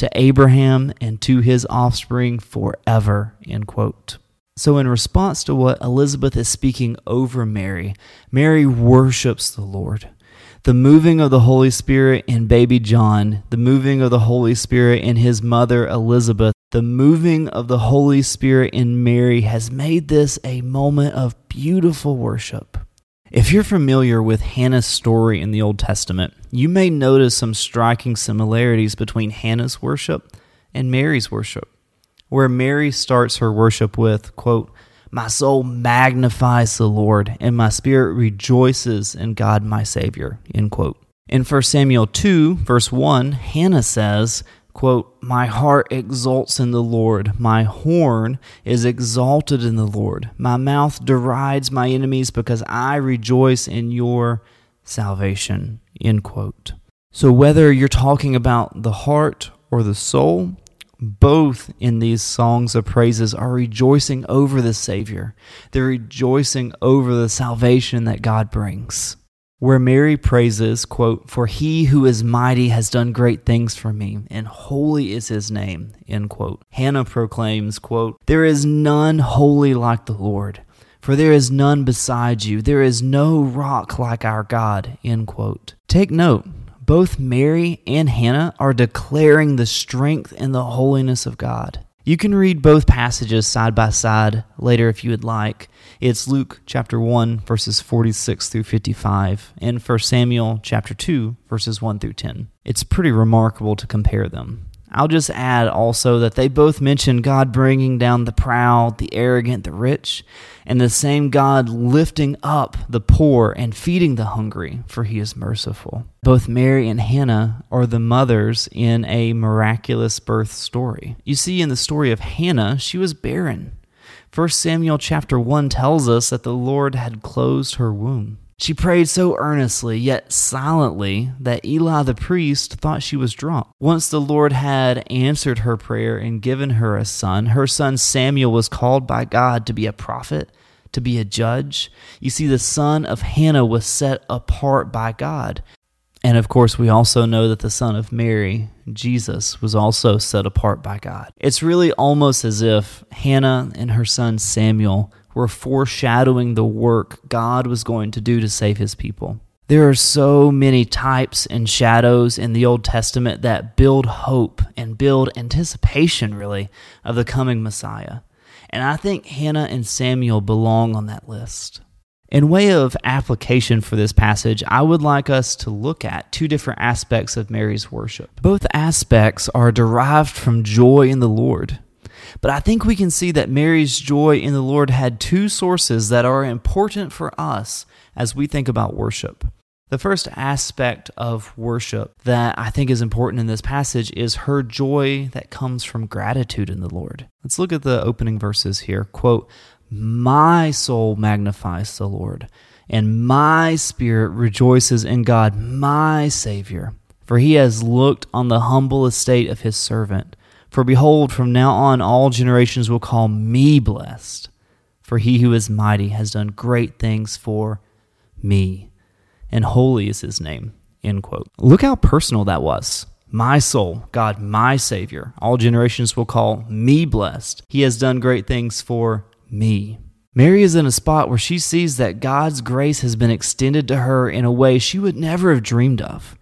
to 0.00 0.08
Abraham 0.14 0.94
and 0.98 1.20
to 1.20 1.40
his 1.40 1.66
offspring 1.68 2.38
forever. 2.38 3.34
End 3.46 3.66
quote. 3.66 4.16
So, 4.56 4.78
in 4.78 4.88
response 4.88 5.44
to 5.44 5.54
what 5.54 5.80
Elizabeth 5.82 6.36
is 6.36 6.48
speaking 6.48 6.96
over 7.06 7.44
Mary, 7.44 7.94
Mary 8.30 8.64
worships 8.64 9.50
the 9.50 9.60
Lord. 9.60 10.08
The 10.62 10.74
moving 10.74 11.20
of 11.20 11.30
the 11.30 11.40
Holy 11.40 11.70
Spirit 11.70 12.24
in 12.26 12.46
baby 12.46 12.78
John, 12.78 13.42
the 13.50 13.58
moving 13.58 14.00
of 14.00 14.10
the 14.10 14.20
Holy 14.20 14.54
Spirit 14.54 15.02
in 15.02 15.16
his 15.16 15.42
mother 15.42 15.86
Elizabeth, 15.86 16.54
the 16.70 16.82
moving 16.82 17.48
of 17.48 17.68
the 17.68 17.78
Holy 17.78 18.22
Spirit 18.22 18.72
in 18.72 19.02
Mary 19.04 19.42
has 19.42 19.70
made 19.70 20.08
this 20.08 20.38
a 20.44 20.62
moment 20.62 21.14
of 21.14 21.34
beautiful 21.48 22.16
worship. 22.16 22.78
If 23.30 23.52
you're 23.52 23.62
familiar 23.62 24.20
with 24.20 24.40
Hannah's 24.40 24.86
story 24.86 25.40
in 25.40 25.52
the 25.52 25.62
Old 25.62 25.78
Testament, 25.78 26.34
you 26.50 26.68
may 26.68 26.90
notice 26.90 27.36
some 27.36 27.54
striking 27.54 28.16
similarities 28.16 28.96
between 28.96 29.30
Hannah's 29.30 29.80
worship 29.80 30.36
and 30.74 30.90
Mary's 30.90 31.30
worship, 31.30 31.68
where 32.28 32.48
Mary 32.48 32.90
starts 32.90 33.36
her 33.36 33.52
worship 33.52 33.96
with, 33.96 34.34
quote, 34.34 34.72
My 35.12 35.28
soul 35.28 35.62
magnifies 35.62 36.76
the 36.76 36.88
Lord, 36.88 37.36
and 37.38 37.56
my 37.56 37.68
spirit 37.68 38.14
rejoices 38.14 39.14
in 39.14 39.34
God 39.34 39.62
my 39.62 39.84
Savior, 39.84 40.40
end 40.52 40.72
quote. 40.72 41.00
In 41.28 41.44
1 41.44 41.62
Samuel 41.62 42.08
2, 42.08 42.56
verse 42.56 42.90
1, 42.90 43.30
Hannah 43.30 43.84
says, 43.84 44.42
quote, 44.72 45.16
My 45.20 45.46
heart 45.46 45.88
exults 45.90 46.60
in 46.60 46.70
the 46.70 46.82
Lord, 46.82 47.38
my 47.38 47.64
horn 47.64 48.38
is 48.64 48.84
exalted 48.84 49.64
in 49.64 49.76
the 49.76 49.86
Lord. 49.86 50.30
My 50.38 50.56
mouth 50.56 51.04
derides 51.04 51.70
my 51.70 51.88
enemies 51.88 52.30
because 52.30 52.62
I 52.66 52.96
rejoice 52.96 53.68
in 53.68 53.90
your 53.90 54.42
salvation, 54.84 55.80
end 56.00 56.24
quote. 56.24 56.72
So 57.12 57.32
whether 57.32 57.72
you're 57.72 57.88
talking 57.88 58.36
about 58.36 58.82
the 58.82 58.92
heart 58.92 59.50
or 59.70 59.82
the 59.82 59.94
soul, 59.94 60.56
both 61.00 61.72
in 61.80 61.98
these 61.98 62.22
songs 62.22 62.74
of 62.74 62.84
praises 62.84 63.34
are 63.34 63.52
rejoicing 63.52 64.26
over 64.28 64.60
the 64.60 64.74
Savior. 64.74 65.34
They're 65.72 65.84
rejoicing 65.84 66.72
over 66.82 67.14
the 67.14 67.28
salvation 67.28 68.04
that 68.04 68.22
God 68.22 68.50
brings 68.50 69.16
where 69.60 69.78
Mary 69.78 70.16
praises, 70.16 70.84
quote, 70.84 71.30
For 71.30 71.46
he 71.46 71.84
who 71.84 72.06
is 72.06 72.24
mighty 72.24 72.70
has 72.70 72.90
done 72.90 73.12
great 73.12 73.44
things 73.44 73.76
for 73.76 73.92
me, 73.92 74.18
and 74.30 74.48
holy 74.48 75.12
is 75.12 75.28
his 75.28 75.50
name, 75.50 75.92
end 76.08 76.30
quote. 76.30 76.62
Hannah 76.70 77.04
proclaims, 77.04 77.78
quote, 77.78 78.18
There 78.26 78.44
is 78.44 78.66
none 78.66 79.20
holy 79.20 79.74
like 79.74 80.06
the 80.06 80.14
Lord, 80.14 80.62
for 81.00 81.14
there 81.14 81.32
is 81.32 81.50
none 81.50 81.84
beside 81.84 82.42
you. 82.42 82.62
There 82.62 82.82
is 82.82 83.02
no 83.02 83.42
rock 83.42 83.98
like 83.98 84.24
our 84.24 84.42
God, 84.42 84.98
end 85.04 85.26
quote. 85.28 85.74
Take 85.88 86.10
note, 86.10 86.46
both 86.80 87.18
Mary 87.18 87.82
and 87.86 88.08
Hannah 88.08 88.54
are 88.58 88.72
declaring 88.72 89.56
the 89.56 89.66
strength 89.66 90.32
and 90.36 90.54
the 90.54 90.64
holiness 90.64 91.26
of 91.26 91.36
God. 91.38 91.84
You 92.02 92.16
can 92.16 92.34
read 92.34 92.62
both 92.62 92.86
passages 92.86 93.46
side 93.46 93.74
by 93.74 93.90
side 93.90 94.44
later 94.56 94.88
if 94.88 95.04
you 95.04 95.10
would 95.10 95.22
like. 95.22 95.68
It's 96.00 96.26
Luke 96.26 96.62
chapter 96.64 96.98
1 96.98 97.40
verses 97.40 97.82
46 97.82 98.48
through 98.48 98.62
55 98.62 99.52
and 99.58 99.82
1 99.82 99.98
Samuel 99.98 100.60
chapter 100.62 100.94
2 100.94 101.36
verses 101.46 101.82
1 101.82 101.98
through 101.98 102.14
10. 102.14 102.48
It's 102.64 102.82
pretty 102.82 103.10
remarkable 103.10 103.76
to 103.76 103.86
compare 103.86 104.30
them. 104.30 104.69
I'll 104.92 105.08
just 105.08 105.30
add 105.30 105.68
also 105.68 106.18
that 106.18 106.34
they 106.34 106.48
both 106.48 106.80
mention 106.80 107.22
God 107.22 107.52
bringing 107.52 107.96
down 107.96 108.24
the 108.24 108.32
proud, 108.32 108.98
the 108.98 109.14
arrogant, 109.14 109.64
the 109.64 109.72
rich, 109.72 110.24
and 110.66 110.80
the 110.80 110.90
same 110.90 111.30
God 111.30 111.68
lifting 111.68 112.36
up 112.42 112.76
the 112.88 113.00
poor 113.00 113.52
and 113.56 113.74
feeding 113.74 114.16
the 114.16 114.26
hungry, 114.26 114.82
for 114.86 115.04
he 115.04 115.18
is 115.18 115.36
merciful. 115.36 116.06
Both 116.22 116.48
Mary 116.48 116.88
and 116.88 117.00
Hannah 117.00 117.64
are 117.70 117.86
the 117.86 118.00
mothers 118.00 118.68
in 118.72 119.04
a 119.04 119.32
miraculous 119.32 120.18
birth 120.18 120.52
story. 120.52 121.16
You 121.24 121.36
see, 121.36 121.62
in 121.62 121.68
the 121.68 121.76
story 121.76 122.10
of 122.10 122.20
Hannah, 122.20 122.78
she 122.78 122.98
was 122.98 123.14
barren. 123.14 123.76
1 124.34 124.48
Samuel 124.50 124.98
chapter 124.98 125.38
1 125.38 125.68
tells 125.68 126.08
us 126.08 126.30
that 126.30 126.42
the 126.42 126.52
Lord 126.52 126.94
had 126.94 127.22
closed 127.22 127.76
her 127.76 127.92
womb. 127.92 128.38
She 128.60 128.74
prayed 128.74 129.08
so 129.08 129.36
earnestly, 129.38 129.98
yet 129.98 130.30
silently, 130.30 131.32
that 131.40 131.64
Eli 131.64 132.02
the 132.02 132.14
priest 132.14 132.74
thought 132.74 133.02
she 133.02 133.16
was 133.16 133.32
drunk. 133.32 133.66
Once 133.80 134.10
the 134.10 134.20
Lord 134.20 134.52
had 134.52 135.10
answered 135.10 135.60
her 135.60 135.78
prayer 135.78 136.18
and 136.18 136.42
given 136.42 136.70
her 136.70 136.94
a 136.94 137.06
son, 137.06 137.46
her 137.46 137.66
son 137.66 137.96
Samuel 137.96 138.52
was 138.52 138.68
called 138.68 139.06
by 139.06 139.24
God 139.24 139.64
to 139.64 139.72
be 139.72 139.86
a 139.86 139.94
prophet, 139.94 140.52
to 140.92 141.00
be 141.00 141.18
a 141.18 141.24
judge. 141.24 141.90
You 142.20 142.28
see, 142.28 142.46
the 142.46 142.58
son 142.58 143.06
of 143.06 143.22
Hannah 143.22 143.64
was 143.64 143.86
set 143.86 144.26
apart 144.28 144.92
by 144.92 145.12
God. 145.12 145.62
And 146.22 146.36
of 146.36 146.48
course, 146.48 146.78
we 146.78 146.90
also 146.90 147.24
know 147.24 147.48
that 147.48 147.60
the 147.60 147.70
son 147.70 147.96
of 147.96 148.12
Mary, 148.12 148.68
Jesus, 148.92 149.62
was 149.62 149.74
also 149.74 150.18
set 150.18 150.44
apart 150.44 150.82
by 150.82 150.98
God. 150.98 151.32
It's 151.38 151.62
really 151.62 151.92
almost 151.92 152.44
as 152.44 152.60
if 152.60 153.04
Hannah 153.10 153.70
and 153.74 153.92
her 153.92 154.04
son 154.04 154.38
Samuel 154.38 155.14
were 155.34 155.48
foreshadowing 155.48 156.54
the 156.54 156.64
work 156.64 157.28
God 157.28 157.66
was 157.66 157.84
going 157.84 158.10
to 158.12 158.20
do 158.20 158.40
to 158.40 158.48
save 158.48 158.78
his 158.78 158.94
people. 158.94 159.40
There 159.68 159.88
are 159.88 159.94
so 159.94 160.50
many 160.50 160.84
types 160.84 161.46
and 161.46 161.68
shadows 161.68 162.38
in 162.38 162.54
the 162.54 162.66
Old 162.66 162.82
Testament 162.82 163.42
that 163.42 163.76
build 163.76 164.06
hope 164.06 164.62
and 164.76 164.98
build 164.98 165.30
anticipation, 165.36 166.34
really, 166.34 166.68
of 167.04 167.14
the 167.14 167.24
coming 167.24 167.62
Messiah. 167.62 168.20
And 168.70 168.82
I 168.82 168.96
think 168.96 169.26
Hannah 169.26 169.68
and 169.70 169.86
Samuel 169.86 170.40
belong 170.40 170.96
on 170.96 171.06
that 171.06 171.28
list. 171.28 171.80
In 172.30 172.48
way 172.48 172.72
of 172.72 172.96
application 173.02 173.80
for 173.80 173.96
this 173.96 174.12
passage, 174.12 174.62
I 174.66 174.82
would 174.82 175.02
like 175.02 175.28
us 175.28 175.56
to 175.56 175.70
look 175.70 176.04
at 176.04 176.30
two 176.30 176.46
different 176.46 176.80
aspects 176.80 177.36
of 177.36 177.50
Mary's 177.50 177.90
worship. 177.90 178.40
Both 178.40 178.66
aspects 178.72 179.48
are 179.48 179.72
derived 179.72 180.30
from 180.30 180.62
joy 180.62 181.08
in 181.08 181.18
the 181.18 181.28
Lord. 181.28 181.80
But 182.40 182.50
I 182.50 182.60
think 182.60 182.84
we 182.84 182.96
can 182.96 183.10
see 183.10 183.30
that 183.32 183.48
Mary's 183.48 183.98
joy 183.98 184.36
in 184.36 184.52
the 184.52 184.62
Lord 184.62 184.90
had 184.90 185.20
two 185.20 185.48
sources 185.48 186.08
that 186.08 186.24
are 186.24 186.44
important 186.44 187.12
for 187.12 187.38
us 187.40 187.86
as 188.16 188.34
we 188.34 188.46
think 188.46 188.68
about 188.68 188.94
worship. 188.94 189.44
The 189.90 189.98
first 189.98 190.28
aspect 190.36 191.10
of 191.16 191.52
worship 191.58 192.14
that 192.22 192.56
I 192.56 192.70
think 192.70 192.90
is 192.90 193.02
important 193.02 193.40
in 193.40 193.48
this 193.48 193.60
passage 193.60 194.12
is 194.16 194.36
her 194.36 194.62
joy 194.62 195.28
that 195.32 195.50
comes 195.50 195.82
from 195.82 196.06
gratitude 196.06 196.70
in 196.70 196.80
the 196.80 196.94
Lord. 196.94 197.26
Let's 197.42 197.58
look 197.58 197.72
at 197.72 197.82
the 197.82 198.00
opening 198.04 198.38
verses 198.38 198.80
here. 198.80 199.04
Quote, 199.04 199.50
My 199.90 200.70
soul 200.70 201.16
magnifies 201.16 201.98
the 201.98 202.08
Lord, 202.08 202.46
and 202.88 203.26
my 203.26 203.74
spirit 203.74 204.28
rejoices 204.28 205.04
in 205.04 205.24
God, 205.24 205.56
my 205.56 206.28
Savior, 206.28 206.92
for 207.26 207.38
he 207.38 207.54
has 207.54 207.82
looked 207.82 208.26
on 208.32 208.46
the 208.46 208.60
humble 208.60 209.06
estate 209.06 209.50
of 209.50 209.62
his 209.62 209.76
servant. 209.76 210.36
For 210.70 210.84
behold, 210.84 211.32
from 211.32 211.52
now 211.52 211.72
on 211.72 212.00
all 212.00 212.30
generations 212.30 212.88
will 212.88 213.00
call 213.00 213.28
me 213.28 213.80
blessed, 213.80 214.48
for 215.02 215.18
he 215.18 215.40
who 215.40 215.52
is 215.52 215.68
mighty 215.68 216.08
has 216.10 216.30
done 216.30 216.48
great 216.48 216.98
things 216.98 217.36
for 217.36 217.80
me, 218.40 218.90
and 219.50 219.64
holy 219.64 220.08
is 220.08 220.20
his 220.20 220.40
name. 220.40 220.74
End 221.02 221.22
quote. 221.22 221.48
Look 221.58 221.82
how 221.82 221.96
personal 221.96 222.44
that 222.44 222.62
was. 222.62 223.06
My 223.26 223.58
soul, 223.58 224.08
God, 224.12 224.40
my 224.40 224.76
Savior. 224.76 225.34
All 225.38 225.56
generations 225.56 226.16
will 226.16 226.24
call 226.24 226.64
me 226.68 227.04
blessed. 227.04 227.62
He 227.68 227.82
has 227.82 227.98
done 227.98 228.20
great 228.20 228.46
things 228.46 228.80
for 228.80 229.26
me. 229.50 229.98
Mary 230.34 230.62
is 230.62 230.76
in 230.76 230.86
a 230.86 230.92
spot 230.92 231.28
where 231.28 231.38
she 231.38 231.58
sees 231.58 231.96
that 231.96 232.20
God's 232.20 232.60
grace 232.60 233.00
has 233.00 233.16
been 233.16 233.30
extended 233.30 233.88
to 233.88 233.96
her 233.96 234.30
in 234.30 234.44
a 234.44 234.52
way 234.52 234.78
she 234.78 234.98
would 234.98 235.16
never 235.16 235.52
have 235.52 235.62
dreamed 235.62 236.00
of. 236.00 236.36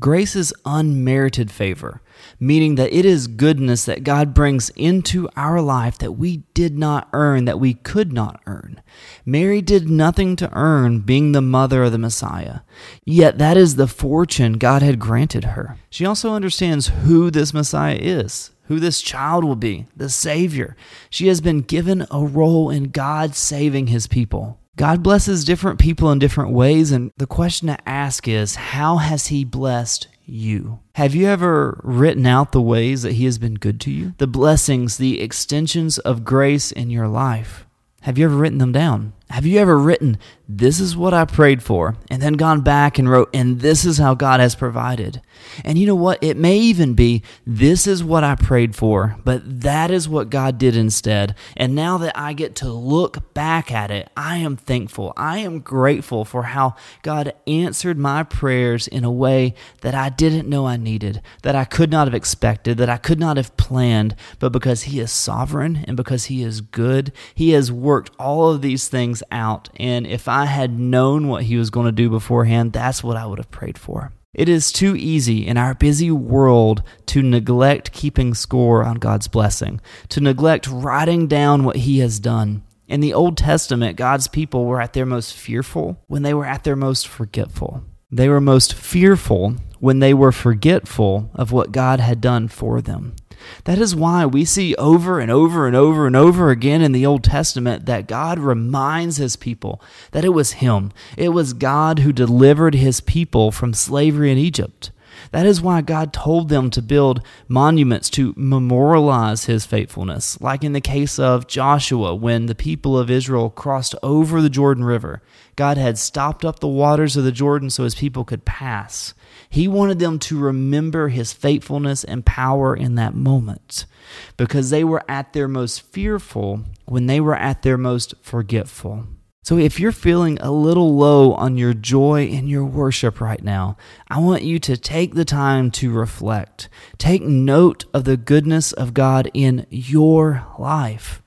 Grace 0.00 0.34
is 0.36 0.54
unmerited 0.64 1.50
favor, 1.50 2.02
meaning 2.38 2.74
that 2.76 2.92
it 2.92 3.04
is 3.04 3.26
goodness 3.26 3.84
that 3.84 4.04
God 4.04 4.34
brings 4.34 4.70
into 4.70 5.28
our 5.36 5.60
life 5.60 5.98
that 5.98 6.12
we 6.12 6.38
did 6.54 6.78
not 6.78 7.08
earn, 7.12 7.44
that 7.46 7.60
we 7.60 7.74
could 7.74 8.12
not 8.12 8.40
earn. 8.46 8.80
Mary 9.24 9.62
did 9.62 9.88
nothing 9.88 10.36
to 10.36 10.52
earn 10.52 11.00
being 11.00 11.32
the 11.32 11.42
mother 11.42 11.84
of 11.84 11.92
the 11.92 11.98
Messiah, 11.98 12.60
yet 13.04 13.38
that 13.38 13.56
is 13.56 13.76
the 13.76 13.86
fortune 13.86 14.54
God 14.54 14.82
had 14.82 14.98
granted 14.98 15.44
her. 15.44 15.76
She 15.90 16.04
also 16.04 16.32
understands 16.32 16.88
who 16.88 17.30
this 17.30 17.54
Messiah 17.54 17.98
is, 18.00 18.50
who 18.64 18.80
this 18.80 19.00
child 19.00 19.44
will 19.44 19.56
be, 19.56 19.86
the 19.96 20.10
Savior. 20.10 20.76
She 21.10 21.28
has 21.28 21.40
been 21.40 21.60
given 21.60 22.06
a 22.10 22.24
role 22.24 22.70
in 22.70 22.90
God 22.90 23.34
saving 23.34 23.88
his 23.88 24.06
people. 24.06 24.58
God 24.76 25.02
blesses 25.02 25.44
different 25.44 25.78
people 25.78 26.12
in 26.12 26.18
different 26.18 26.52
ways, 26.52 26.92
and 26.92 27.10
the 27.16 27.26
question 27.26 27.68
to 27.68 27.88
ask 27.88 28.28
is 28.28 28.56
how 28.56 28.98
has 28.98 29.28
he 29.28 29.42
blessed 29.42 30.08
you? 30.28 30.80
Have 30.94 31.14
you 31.14 31.26
ever 31.26 31.80
written 31.82 32.26
out 32.26 32.52
the 32.52 32.60
ways 32.60 33.02
that 33.02 33.12
he 33.12 33.24
has 33.24 33.38
been 33.38 33.54
good 33.54 33.80
to 33.82 33.90
you? 33.90 34.14
The 34.18 34.26
blessings, 34.26 34.98
the 34.98 35.20
extensions 35.20 35.98
of 35.98 36.24
grace 36.24 36.72
in 36.72 36.90
your 36.90 37.08
life? 37.08 37.66
Have 38.02 38.18
you 38.18 38.26
ever 38.26 38.36
written 38.36 38.58
them 38.58 38.72
down? 38.72 39.12
Have 39.28 39.44
you 39.44 39.58
ever 39.58 39.76
written, 39.76 40.18
This 40.48 40.78
is 40.78 40.96
what 40.96 41.12
I 41.12 41.24
prayed 41.24 41.60
for, 41.60 41.96
and 42.08 42.22
then 42.22 42.34
gone 42.34 42.60
back 42.60 42.96
and 42.96 43.10
wrote, 43.10 43.28
And 43.34 43.58
this 43.60 43.84
is 43.84 43.98
how 43.98 44.14
God 44.14 44.38
has 44.38 44.54
provided? 44.54 45.20
And 45.64 45.76
you 45.76 45.86
know 45.86 45.96
what? 45.96 46.22
It 46.22 46.36
may 46.36 46.56
even 46.58 46.94
be, 46.94 47.24
This 47.44 47.88
is 47.88 48.04
what 48.04 48.22
I 48.22 48.36
prayed 48.36 48.76
for, 48.76 49.16
but 49.24 49.62
that 49.62 49.90
is 49.90 50.08
what 50.08 50.30
God 50.30 50.58
did 50.58 50.76
instead. 50.76 51.34
And 51.56 51.74
now 51.74 51.98
that 51.98 52.16
I 52.16 52.34
get 52.34 52.54
to 52.56 52.68
look 52.68 53.34
back 53.34 53.72
at 53.72 53.90
it, 53.90 54.08
I 54.16 54.36
am 54.36 54.56
thankful. 54.56 55.12
I 55.16 55.38
am 55.38 55.58
grateful 55.58 56.24
for 56.24 56.44
how 56.44 56.76
God 57.02 57.34
answered 57.48 57.98
my 57.98 58.22
prayers 58.22 58.86
in 58.86 59.02
a 59.02 59.10
way 59.10 59.54
that 59.80 59.94
I 59.96 60.08
didn't 60.08 60.48
know 60.48 60.66
I 60.66 60.76
needed, 60.76 61.20
that 61.42 61.56
I 61.56 61.64
could 61.64 61.90
not 61.90 62.06
have 62.06 62.14
expected, 62.14 62.78
that 62.78 62.88
I 62.88 62.96
could 62.96 63.18
not 63.18 63.38
have 63.38 63.56
planned. 63.56 64.14
But 64.38 64.52
because 64.52 64.84
He 64.84 65.00
is 65.00 65.10
sovereign 65.10 65.84
and 65.88 65.96
because 65.96 66.26
He 66.26 66.44
is 66.44 66.60
good, 66.60 67.12
He 67.34 67.50
has 67.50 67.72
worked 67.72 68.12
all 68.20 68.52
of 68.52 68.62
these 68.62 68.86
things 68.88 69.15
things 69.16 69.22
out. 69.30 69.68
And 69.76 70.06
if 70.06 70.28
I 70.28 70.46
had 70.46 70.78
known 70.78 71.28
what 71.28 71.44
he 71.44 71.56
was 71.56 71.70
going 71.70 71.86
to 71.86 71.92
do 71.92 72.10
beforehand, 72.10 72.72
that's 72.72 73.02
what 73.02 73.16
I 73.16 73.26
would 73.26 73.38
have 73.38 73.50
prayed 73.50 73.78
for. 73.78 74.12
It 74.34 74.48
is 74.48 74.70
too 74.70 74.94
easy 74.96 75.46
in 75.46 75.56
our 75.56 75.74
busy 75.74 76.10
world 76.10 76.82
to 77.06 77.22
neglect 77.22 77.92
keeping 77.92 78.34
score 78.34 78.84
on 78.84 78.96
God's 78.96 79.28
blessing, 79.28 79.80
to 80.10 80.20
neglect 80.20 80.68
writing 80.68 81.26
down 81.26 81.64
what 81.64 81.76
He 81.76 82.00
has 82.00 82.20
done. 82.20 82.62
In 82.86 83.00
the 83.00 83.14
Old 83.14 83.38
Testament, 83.38 83.96
God's 83.96 84.28
people 84.28 84.66
were 84.66 84.80
at 84.80 84.92
their 84.92 85.06
most 85.06 85.34
fearful 85.34 85.96
when 86.06 86.22
they 86.22 86.34
were 86.34 86.46
at 86.46 86.64
their 86.64 86.76
most 86.76 87.08
forgetful. 87.08 87.82
They 88.12 88.28
were 88.28 88.40
most 88.40 88.74
fearful 88.74 89.56
when 89.80 90.00
they 90.00 90.14
were 90.14 90.32
forgetful 90.32 91.30
of 91.34 91.50
what 91.50 91.72
God 91.72 92.00
had 92.00 92.20
done 92.20 92.48
for 92.48 92.80
them. 92.80 93.16
That 93.64 93.78
is 93.78 93.94
why 93.94 94.26
we 94.26 94.44
see 94.44 94.74
over 94.76 95.20
and 95.20 95.30
over 95.30 95.66
and 95.66 95.76
over 95.76 96.06
and 96.06 96.16
over 96.16 96.50
again 96.50 96.82
in 96.82 96.92
the 96.92 97.06
Old 97.06 97.24
Testament 97.24 97.86
that 97.86 98.08
God 98.08 98.38
reminds 98.38 99.16
his 99.16 99.36
people 99.36 99.80
that 100.12 100.24
it 100.24 100.30
was 100.30 100.52
him. 100.54 100.92
It 101.16 101.30
was 101.30 101.52
God 101.52 102.00
who 102.00 102.12
delivered 102.12 102.74
his 102.74 103.00
people 103.00 103.50
from 103.50 103.74
slavery 103.74 104.30
in 104.30 104.38
Egypt. 104.38 104.90
That 105.32 105.46
is 105.46 105.60
why 105.60 105.80
God 105.80 106.12
told 106.12 106.48
them 106.48 106.70
to 106.70 106.82
build 106.82 107.22
monuments 107.48 108.10
to 108.10 108.34
memorialize 108.36 109.46
his 109.46 109.66
faithfulness, 109.66 110.40
like 110.40 110.64
in 110.64 110.72
the 110.72 110.80
case 110.80 111.18
of 111.18 111.46
Joshua 111.46 112.14
when 112.14 112.46
the 112.46 112.54
people 112.54 112.98
of 112.98 113.10
Israel 113.10 113.50
crossed 113.50 113.94
over 114.02 114.40
the 114.40 114.50
Jordan 114.50 114.84
River. 114.84 115.22
God 115.56 115.78
had 115.78 115.98
stopped 115.98 116.44
up 116.44 116.60
the 116.60 116.68
waters 116.68 117.16
of 117.16 117.24
the 117.24 117.32
Jordan 117.32 117.70
so 117.70 117.84
his 117.84 117.94
people 117.94 118.24
could 118.24 118.44
pass. 118.44 119.14
He 119.48 119.66
wanted 119.68 119.98
them 119.98 120.18
to 120.20 120.38
remember 120.38 121.08
his 121.08 121.32
faithfulness 121.32 122.04
and 122.04 122.26
power 122.26 122.76
in 122.76 122.94
that 122.96 123.14
moment 123.14 123.86
because 124.36 124.70
they 124.70 124.84
were 124.84 125.02
at 125.08 125.32
their 125.32 125.48
most 125.48 125.80
fearful 125.80 126.64
when 126.84 127.06
they 127.06 127.20
were 127.20 127.34
at 127.34 127.62
their 127.62 127.78
most 127.78 128.14
forgetful. 128.20 129.06
So, 129.46 129.58
if 129.58 129.78
you're 129.78 129.92
feeling 129.92 130.38
a 130.40 130.50
little 130.50 130.96
low 130.96 131.32
on 131.34 131.56
your 131.56 131.72
joy 131.72 132.24
in 132.24 132.48
your 132.48 132.64
worship 132.64 133.20
right 133.20 133.40
now, 133.40 133.76
I 134.08 134.18
want 134.18 134.42
you 134.42 134.58
to 134.58 134.76
take 134.76 135.14
the 135.14 135.24
time 135.24 135.70
to 135.70 135.92
reflect. 135.92 136.68
Take 136.98 137.22
note 137.22 137.84
of 137.94 138.02
the 138.02 138.16
goodness 138.16 138.72
of 138.72 138.92
God 138.92 139.30
in 139.32 139.64
your 139.70 140.44
life. 140.58 141.22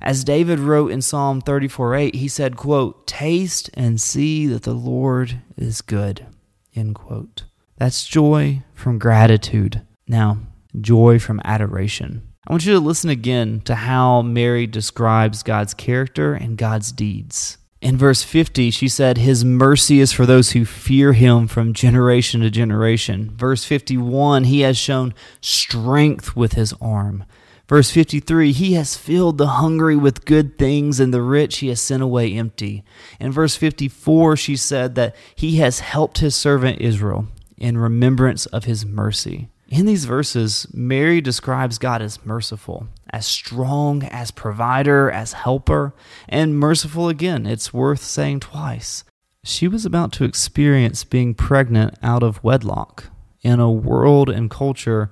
As 0.00 0.24
David 0.24 0.58
wrote 0.58 0.90
in 0.90 1.00
Psalm 1.00 1.40
34 1.40 1.94
8, 1.94 2.14
he 2.16 2.26
said, 2.26 2.56
quote, 2.56 3.06
Taste 3.06 3.70
and 3.74 4.00
see 4.00 4.48
that 4.48 4.64
the 4.64 4.74
Lord 4.74 5.40
is 5.56 5.82
good. 5.82 6.26
End 6.74 6.96
quote. 6.96 7.44
That's 7.76 8.08
joy 8.08 8.64
from 8.74 8.98
gratitude. 8.98 9.82
Now, 10.08 10.38
joy 10.80 11.20
from 11.20 11.40
adoration. 11.44 12.26
I 12.46 12.52
want 12.52 12.64
you 12.64 12.74
to 12.74 12.80
listen 12.80 13.10
again 13.10 13.60
to 13.64 13.74
how 13.74 14.22
Mary 14.22 14.68
describes 14.68 15.42
God's 15.42 15.74
character 15.74 16.32
and 16.32 16.56
God's 16.56 16.92
deeds. 16.92 17.58
In 17.80 17.96
verse 17.96 18.22
50, 18.22 18.70
she 18.70 18.88
said, 18.88 19.18
His 19.18 19.44
mercy 19.44 19.98
is 19.98 20.12
for 20.12 20.26
those 20.26 20.52
who 20.52 20.64
fear 20.64 21.12
him 21.12 21.48
from 21.48 21.72
generation 21.72 22.42
to 22.42 22.50
generation. 22.50 23.32
Verse 23.34 23.64
51, 23.64 24.44
He 24.44 24.60
has 24.60 24.78
shown 24.78 25.12
strength 25.40 26.36
with 26.36 26.52
his 26.52 26.72
arm. 26.80 27.24
Verse 27.68 27.90
53 27.90 28.52
He 28.52 28.74
has 28.74 28.96
filled 28.96 29.38
the 29.38 29.48
hungry 29.48 29.96
with 29.96 30.24
good 30.24 30.56
things, 30.56 31.00
and 31.00 31.12
the 31.12 31.22
rich 31.22 31.58
he 31.58 31.68
has 31.68 31.80
sent 31.80 32.02
away 32.02 32.32
empty. 32.32 32.84
In 33.18 33.32
verse 33.32 33.56
54, 33.56 34.36
she 34.36 34.54
said 34.54 34.94
that 34.94 35.16
He 35.34 35.56
has 35.56 35.80
helped 35.80 36.18
His 36.18 36.36
servant 36.36 36.80
Israel 36.80 37.26
in 37.58 37.76
remembrance 37.76 38.46
of 38.46 38.64
His 38.64 38.86
mercy. 38.86 39.48
In 39.68 39.84
these 39.86 40.04
verses, 40.04 40.68
Mary 40.72 41.20
describes 41.20 41.78
God 41.78 42.00
as 42.00 42.24
merciful, 42.24 42.86
as 43.10 43.26
strong, 43.26 44.04
as 44.04 44.30
provider, 44.30 45.10
as 45.10 45.32
helper, 45.32 45.92
and 46.28 46.58
merciful 46.58 47.08
again. 47.08 47.46
It's 47.46 47.74
worth 47.74 48.00
saying 48.00 48.40
twice. 48.40 49.02
She 49.42 49.66
was 49.66 49.84
about 49.84 50.12
to 50.12 50.24
experience 50.24 51.02
being 51.02 51.34
pregnant 51.34 51.98
out 52.00 52.22
of 52.22 52.42
wedlock 52.44 53.10
in 53.42 53.58
a 53.58 53.70
world 53.70 54.28
and 54.28 54.50
culture 54.50 55.10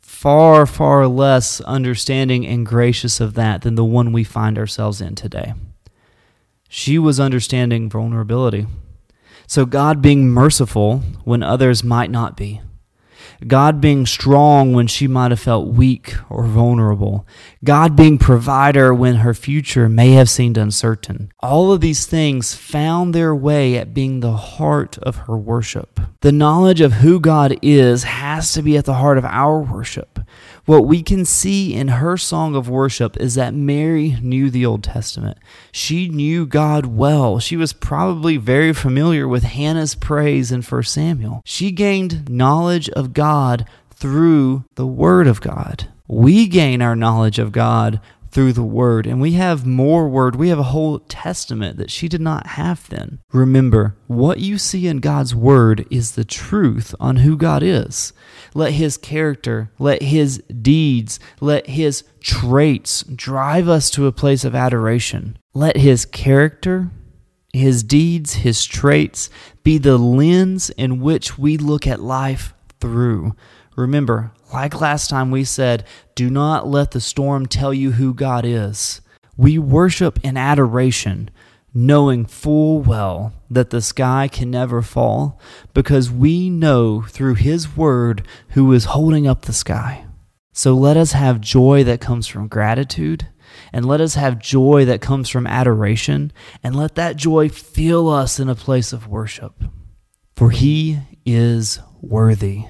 far, 0.00 0.64
far 0.64 1.06
less 1.06 1.60
understanding 1.62 2.46
and 2.46 2.64
gracious 2.64 3.20
of 3.20 3.34
that 3.34 3.60
than 3.60 3.74
the 3.74 3.84
one 3.84 4.12
we 4.12 4.24
find 4.24 4.58
ourselves 4.58 5.02
in 5.02 5.14
today. 5.14 5.52
She 6.68 6.98
was 6.98 7.20
understanding 7.20 7.90
vulnerability. 7.90 8.66
So, 9.46 9.66
God 9.66 10.00
being 10.00 10.30
merciful 10.30 10.98
when 11.24 11.42
others 11.42 11.84
might 11.84 12.10
not 12.10 12.38
be 12.38 12.62
God 13.48 13.80
being 13.80 14.06
strong 14.06 14.72
when 14.72 14.86
she 14.86 15.06
might 15.06 15.30
have 15.30 15.40
felt 15.40 15.68
weak 15.68 16.14
or 16.30 16.44
vulnerable, 16.44 17.26
God 17.64 17.96
being 17.96 18.18
provider 18.18 18.94
when 18.94 19.16
her 19.16 19.34
future 19.34 19.88
may 19.88 20.12
have 20.12 20.30
seemed 20.30 20.56
uncertain. 20.56 21.32
All 21.40 21.72
of 21.72 21.80
these 21.80 22.06
things 22.06 22.54
found 22.54 23.14
their 23.14 23.34
way 23.34 23.76
at 23.76 23.94
being 23.94 24.20
the 24.20 24.36
heart 24.36 24.98
of 24.98 25.16
her 25.16 25.36
worship. 25.36 26.00
The 26.20 26.32
knowledge 26.32 26.80
of 26.80 26.94
who 26.94 27.20
God 27.20 27.56
is 27.62 28.04
has 28.04 28.52
to 28.54 28.62
be 28.62 28.76
at 28.76 28.84
the 28.84 28.94
heart 28.94 29.18
of 29.18 29.24
our 29.24 29.60
worship. 29.60 30.20
What 30.64 30.86
we 30.86 31.02
can 31.02 31.24
see 31.24 31.74
in 31.74 31.88
her 31.88 32.16
song 32.16 32.54
of 32.54 32.68
worship 32.68 33.16
is 33.16 33.34
that 33.34 33.52
Mary 33.52 34.16
knew 34.22 34.48
the 34.48 34.64
Old 34.64 34.84
Testament. 34.84 35.38
She 35.72 36.08
knew 36.08 36.46
God 36.46 36.86
well. 36.86 37.40
She 37.40 37.56
was 37.56 37.72
probably 37.72 38.36
very 38.36 38.72
familiar 38.72 39.26
with 39.26 39.42
Hannah's 39.42 39.96
praise 39.96 40.52
in 40.52 40.62
1 40.62 40.82
Samuel. 40.84 41.42
She 41.44 41.72
gained 41.72 42.30
knowledge 42.30 42.88
of 42.90 43.12
God 43.12 43.66
through 43.90 44.64
the 44.76 44.86
Word 44.86 45.26
of 45.26 45.40
God. 45.40 45.88
We 46.06 46.46
gain 46.46 46.80
our 46.80 46.94
knowledge 46.94 47.40
of 47.40 47.50
God 47.50 48.00
through 48.32 48.54
the 48.54 48.62
Word. 48.62 49.06
And 49.06 49.20
we 49.20 49.32
have 49.32 49.66
more 49.66 50.08
Word. 50.08 50.34
We 50.34 50.48
have 50.48 50.58
a 50.58 50.64
whole 50.64 50.98
Testament 50.98 51.76
that 51.76 51.90
she 51.90 52.08
did 52.08 52.20
not 52.20 52.48
have 52.48 52.88
then. 52.88 53.20
Remember, 53.32 53.94
what 54.06 54.40
you 54.40 54.58
see 54.58 54.86
in 54.86 54.98
God's 54.98 55.34
Word 55.34 55.86
is 55.90 56.12
the 56.12 56.24
truth 56.24 56.94
on 56.98 57.16
who 57.16 57.36
God 57.36 57.62
is. 57.62 58.12
Let 58.54 58.72
His 58.72 58.96
character, 58.96 59.70
let 59.78 60.02
His 60.02 60.38
deeds, 60.38 61.20
let 61.40 61.68
His 61.68 62.04
traits 62.20 63.02
drive 63.02 63.68
us 63.68 63.90
to 63.90 64.06
a 64.06 64.12
place 64.12 64.44
of 64.44 64.54
adoration. 64.54 65.38
Let 65.54 65.76
His 65.76 66.06
character 66.06 66.90
His 67.52 67.82
deeds, 67.82 68.34
His 68.34 68.64
traits 68.64 69.28
be 69.62 69.76
the 69.76 69.98
lens 69.98 70.70
in 70.70 71.00
which 71.00 71.38
we 71.38 71.58
look 71.58 71.86
at 71.86 72.00
life 72.00 72.54
through. 72.80 73.36
Remember, 73.76 74.32
like 74.52 74.80
last 74.80 75.10
time 75.10 75.30
we 75.30 75.44
said, 75.44 75.84
do 76.14 76.30
not 76.30 76.66
let 76.66 76.90
the 76.90 77.00
storm 77.00 77.46
tell 77.46 77.72
you 77.72 77.92
who 77.92 78.14
God 78.14 78.44
is. 78.44 79.00
We 79.36 79.58
worship 79.58 80.18
in 80.22 80.36
adoration, 80.36 81.30
knowing 81.74 82.26
full 82.26 82.80
well 82.80 83.32
that 83.50 83.70
the 83.70 83.80
sky 83.80 84.28
can 84.30 84.50
never 84.50 84.82
fall, 84.82 85.40
because 85.72 86.10
we 86.10 86.50
know 86.50 87.02
through 87.02 87.36
His 87.36 87.76
Word 87.76 88.26
who 88.50 88.72
is 88.72 88.86
holding 88.86 89.26
up 89.26 89.42
the 89.42 89.52
sky. 89.52 90.06
So 90.52 90.74
let 90.74 90.98
us 90.98 91.12
have 91.12 91.40
joy 91.40 91.82
that 91.84 92.00
comes 92.00 92.26
from 92.26 92.48
gratitude, 92.48 93.26
and 93.72 93.86
let 93.86 94.02
us 94.02 94.16
have 94.16 94.38
joy 94.38 94.84
that 94.84 95.00
comes 95.00 95.30
from 95.30 95.46
adoration, 95.46 96.30
and 96.62 96.76
let 96.76 96.94
that 96.96 97.16
joy 97.16 97.48
fill 97.48 98.10
us 98.10 98.38
in 98.38 98.50
a 98.50 98.54
place 98.54 98.92
of 98.92 99.08
worship. 99.08 99.64
For 100.36 100.50
He 100.50 100.98
is 101.24 101.80
worthy. 102.02 102.64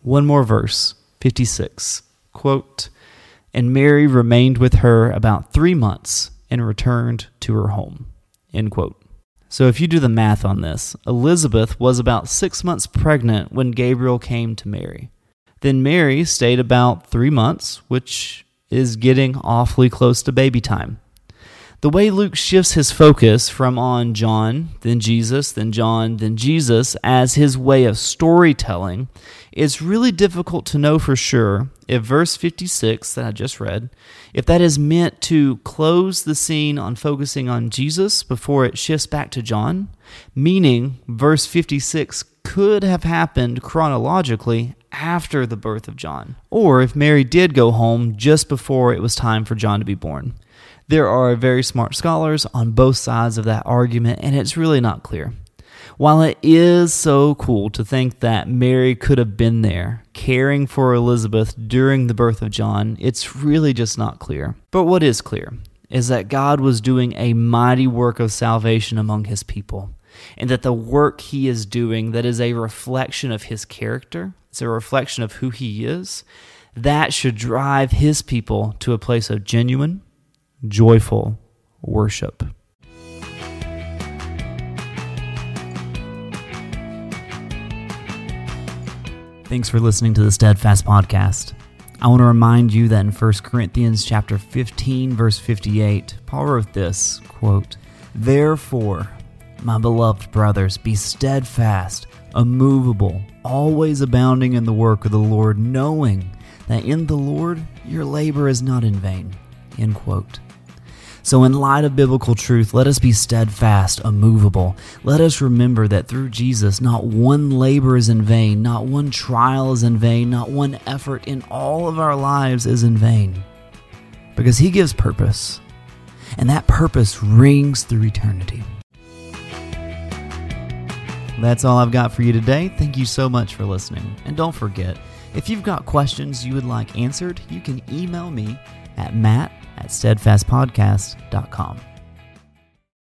One 0.00 0.24
more 0.24 0.44
verse, 0.44 0.94
56. 1.20 2.02
Quote, 2.32 2.88
And 3.52 3.72
Mary 3.72 4.06
remained 4.06 4.58
with 4.58 4.74
her 4.74 5.10
about 5.10 5.52
three 5.52 5.74
months 5.74 6.30
and 6.50 6.66
returned 6.66 7.28
to 7.40 7.54
her 7.54 7.68
home. 7.68 8.06
End 8.52 8.70
quote. 8.70 9.00
So 9.48 9.66
if 9.66 9.80
you 9.80 9.88
do 9.88 9.98
the 9.98 10.08
math 10.08 10.44
on 10.44 10.60
this, 10.60 10.94
Elizabeth 11.06 11.78
was 11.80 11.98
about 11.98 12.28
six 12.28 12.62
months 12.62 12.86
pregnant 12.86 13.52
when 13.52 13.72
Gabriel 13.72 14.18
came 14.18 14.54
to 14.56 14.68
Mary. 14.68 15.10
Then 15.60 15.82
Mary 15.82 16.24
stayed 16.24 16.60
about 16.60 17.08
three 17.08 17.30
months, 17.30 17.82
which 17.88 18.46
is 18.70 18.96
getting 18.96 19.36
awfully 19.36 19.90
close 19.90 20.22
to 20.22 20.32
baby 20.32 20.60
time. 20.60 21.00
The 21.80 21.90
way 21.90 22.10
Luke 22.10 22.36
shifts 22.36 22.72
his 22.72 22.92
focus 22.92 23.48
from 23.48 23.78
on 23.78 24.14
John, 24.14 24.68
then 24.82 25.00
Jesus, 25.00 25.50
then 25.50 25.72
John, 25.72 26.18
then 26.18 26.36
Jesus 26.36 26.94
as 27.02 27.34
his 27.34 27.56
way 27.56 27.84
of 27.84 27.98
storytelling, 27.98 29.08
it's 29.52 29.82
really 29.82 30.12
difficult 30.12 30.66
to 30.66 30.78
know 30.78 30.98
for 30.98 31.16
sure 31.16 31.70
if 31.88 32.02
verse 32.02 32.36
56 32.36 33.14
that 33.14 33.24
I 33.24 33.32
just 33.32 33.58
read, 33.58 33.90
if 34.32 34.46
that 34.46 34.60
is 34.60 34.78
meant 34.78 35.20
to 35.22 35.56
close 35.58 36.22
the 36.22 36.34
scene 36.34 36.78
on 36.78 36.94
focusing 36.94 37.48
on 37.48 37.70
Jesus 37.70 38.22
before 38.22 38.64
it 38.64 38.78
shifts 38.78 39.06
back 39.06 39.30
to 39.32 39.42
John, 39.42 39.88
meaning 40.34 40.98
verse 41.08 41.46
56 41.46 42.24
could 42.44 42.84
have 42.84 43.02
happened 43.02 43.62
chronologically 43.62 44.74
after 44.92 45.46
the 45.46 45.56
birth 45.56 45.88
of 45.88 45.96
John, 45.96 46.36
or 46.50 46.80
if 46.80 46.96
Mary 46.96 47.24
did 47.24 47.54
go 47.54 47.70
home 47.70 48.16
just 48.16 48.48
before 48.48 48.92
it 48.92 49.02
was 49.02 49.14
time 49.14 49.44
for 49.44 49.54
John 49.54 49.80
to 49.80 49.84
be 49.84 49.94
born. 49.94 50.34
There 50.88 51.08
are 51.08 51.36
very 51.36 51.62
smart 51.62 51.94
scholars 51.94 52.46
on 52.46 52.72
both 52.72 52.96
sides 52.96 53.38
of 53.38 53.44
that 53.44 53.62
argument, 53.66 54.20
and 54.22 54.34
it's 54.34 54.56
really 54.56 54.80
not 54.80 55.04
clear. 55.04 55.32
While 56.00 56.22
it 56.22 56.38
is 56.42 56.94
so 56.94 57.34
cool 57.34 57.68
to 57.68 57.84
think 57.84 58.20
that 58.20 58.48
Mary 58.48 58.94
could 58.94 59.18
have 59.18 59.36
been 59.36 59.60
there, 59.60 60.02
caring 60.14 60.66
for 60.66 60.94
Elizabeth 60.94 61.54
during 61.68 62.06
the 62.06 62.14
birth 62.14 62.40
of 62.40 62.48
John, 62.48 62.96
it's 62.98 63.36
really 63.36 63.74
just 63.74 63.98
not 63.98 64.18
clear. 64.18 64.56
But 64.70 64.84
what 64.84 65.02
is 65.02 65.20
clear 65.20 65.52
is 65.90 66.08
that 66.08 66.30
God 66.30 66.58
was 66.58 66.80
doing 66.80 67.12
a 67.16 67.34
mighty 67.34 67.86
work 67.86 68.18
of 68.18 68.32
salvation 68.32 68.96
among 68.96 69.26
his 69.26 69.42
people, 69.42 69.94
and 70.38 70.48
that 70.48 70.62
the 70.62 70.72
work 70.72 71.20
he 71.20 71.48
is 71.48 71.66
doing, 71.66 72.12
that 72.12 72.24
is 72.24 72.40
a 72.40 72.54
reflection 72.54 73.30
of 73.30 73.42
his 73.42 73.66
character, 73.66 74.32
it's 74.48 74.62
a 74.62 74.70
reflection 74.70 75.22
of 75.22 75.32
who 75.32 75.50
he 75.50 75.84
is, 75.84 76.24
that 76.74 77.12
should 77.12 77.34
drive 77.34 77.90
his 77.90 78.22
people 78.22 78.74
to 78.78 78.94
a 78.94 78.98
place 78.98 79.28
of 79.28 79.44
genuine, 79.44 80.00
joyful 80.66 81.38
worship. 81.82 82.42
Thanks 89.50 89.68
for 89.68 89.80
listening 89.80 90.14
to 90.14 90.22
the 90.22 90.30
Steadfast 90.30 90.84
podcast. 90.84 91.54
I 92.00 92.06
want 92.06 92.20
to 92.20 92.24
remind 92.24 92.72
you 92.72 92.86
that 92.86 93.00
in 93.00 93.10
1 93.10 93.32
Corinthians 93.42 94.04
chapter 94.04 94.38
15 94.38 95.12
verse 95.12 95.40
58, 95.40 96.18
Paul 96.24 96.46
wrote 96.46 96.72
this, 96.72 97.20
quote, 97.26 97.76
"Therefore, 98.14 99.08
my 99.64 99.76
beloved 99.76 100.30
brothers, 100.30 100.76
be 100.76 100.94
steadfast, 100.94 102.06
immovable, 102.36 103.22
always 103.44 104.02
abounding 104.02 104.52
in 104.52 104.66
the 104.66 104.72
work 104.72 105.04
of 105.04 105.10
the 105.10 105.18
Lord, 105.18 105.58
knowing 105.58 106.30
that 106.68 106.84
in 106.84 107.08
the 107.08 107.18
Lord 107.18 107.60
your 107.84 108.04
labor 108.04 108.48
is 108.48 108.62
not 108.62 108.84
in 108.84 108.94
vain." 108.94 109.32
End 109.76 109.96
quote. 109.96 110.38
So, 111.30 111.44
in 111.44 111.52
light 111.52 111.84
of 111.84 111.94
biblical 111.94 112.34
truth, 112.34 112.74
let 112.74 112.88
us 112.88 112.98
be 112.98 113.12
steadfast, 113.12 114.00
immovable. 114.00 114.74
Let 115.04 115.20
us 115.20 115.40
remember 115.40 115.86
that 115.86 116.08
through 116.08 116.30
Jesus, 116.30 116.80
not 116.80 117.04
one 117.04 117.50
labor 117.50 117.96
is 117.96 118.08
in 118.08 118.22
vain, 118.22 118.62
not 118.62 118.86
one 118.86 119.12
trial 119.12 119.72
is 119.72 119.84
in 119.84 119.96
vain, 119.96 120.28
not 120.28 120.50
one 120.50 120.80
effort 120.88 121.28
in 121.28 121.42
all 121.42 121.86
of 121.86 122.00
our 122.00 122.16
lives 122.16 122.66
is 122.66 122.82
in 122.82 122.96
vain. 122.96 123.44
Because 124.34 124.58
He 124.58 124.72
gives 124.72 124.92
purpose, 124.92 125.60
and 126.36 126.50
that 126.50 126.66
purpose 126.66 127.22
rings 127.22 127.84
through 127.84 128.06
eternity. 128.06 128.64
That's 131.40 131.64
all 131.64 131.78
I've 131.78 131.92
got 131.92 132.10
for 132.10 132.22
you 132.22 132.32
today. 132.32 132.74
Thank 132.76 132.96
you 132.96 133.06
so 133.06 133.28
much 133.28 133.54
for 133.54 133.64
listening. 133.64 134.16
And 134.24 134.36
don't 134.36 134.50
forget, 134.50 134.98
if 135.36 135.48
you've 135.48 135.62
got 135.62 135.86
questions 135.86 136.44
you 136.44 136.54
would 136.54 136.66
like 136.66 136.98
answered, 136.98 137.40
you 137.48 137.60
can 137.60 137.80
email 137.88 138.32
me 138.32 138.58
at 138.96 139.14
matt 139.14 139.52
at 139.80 139.88
steadfastpodcast.com. 139.88 141.80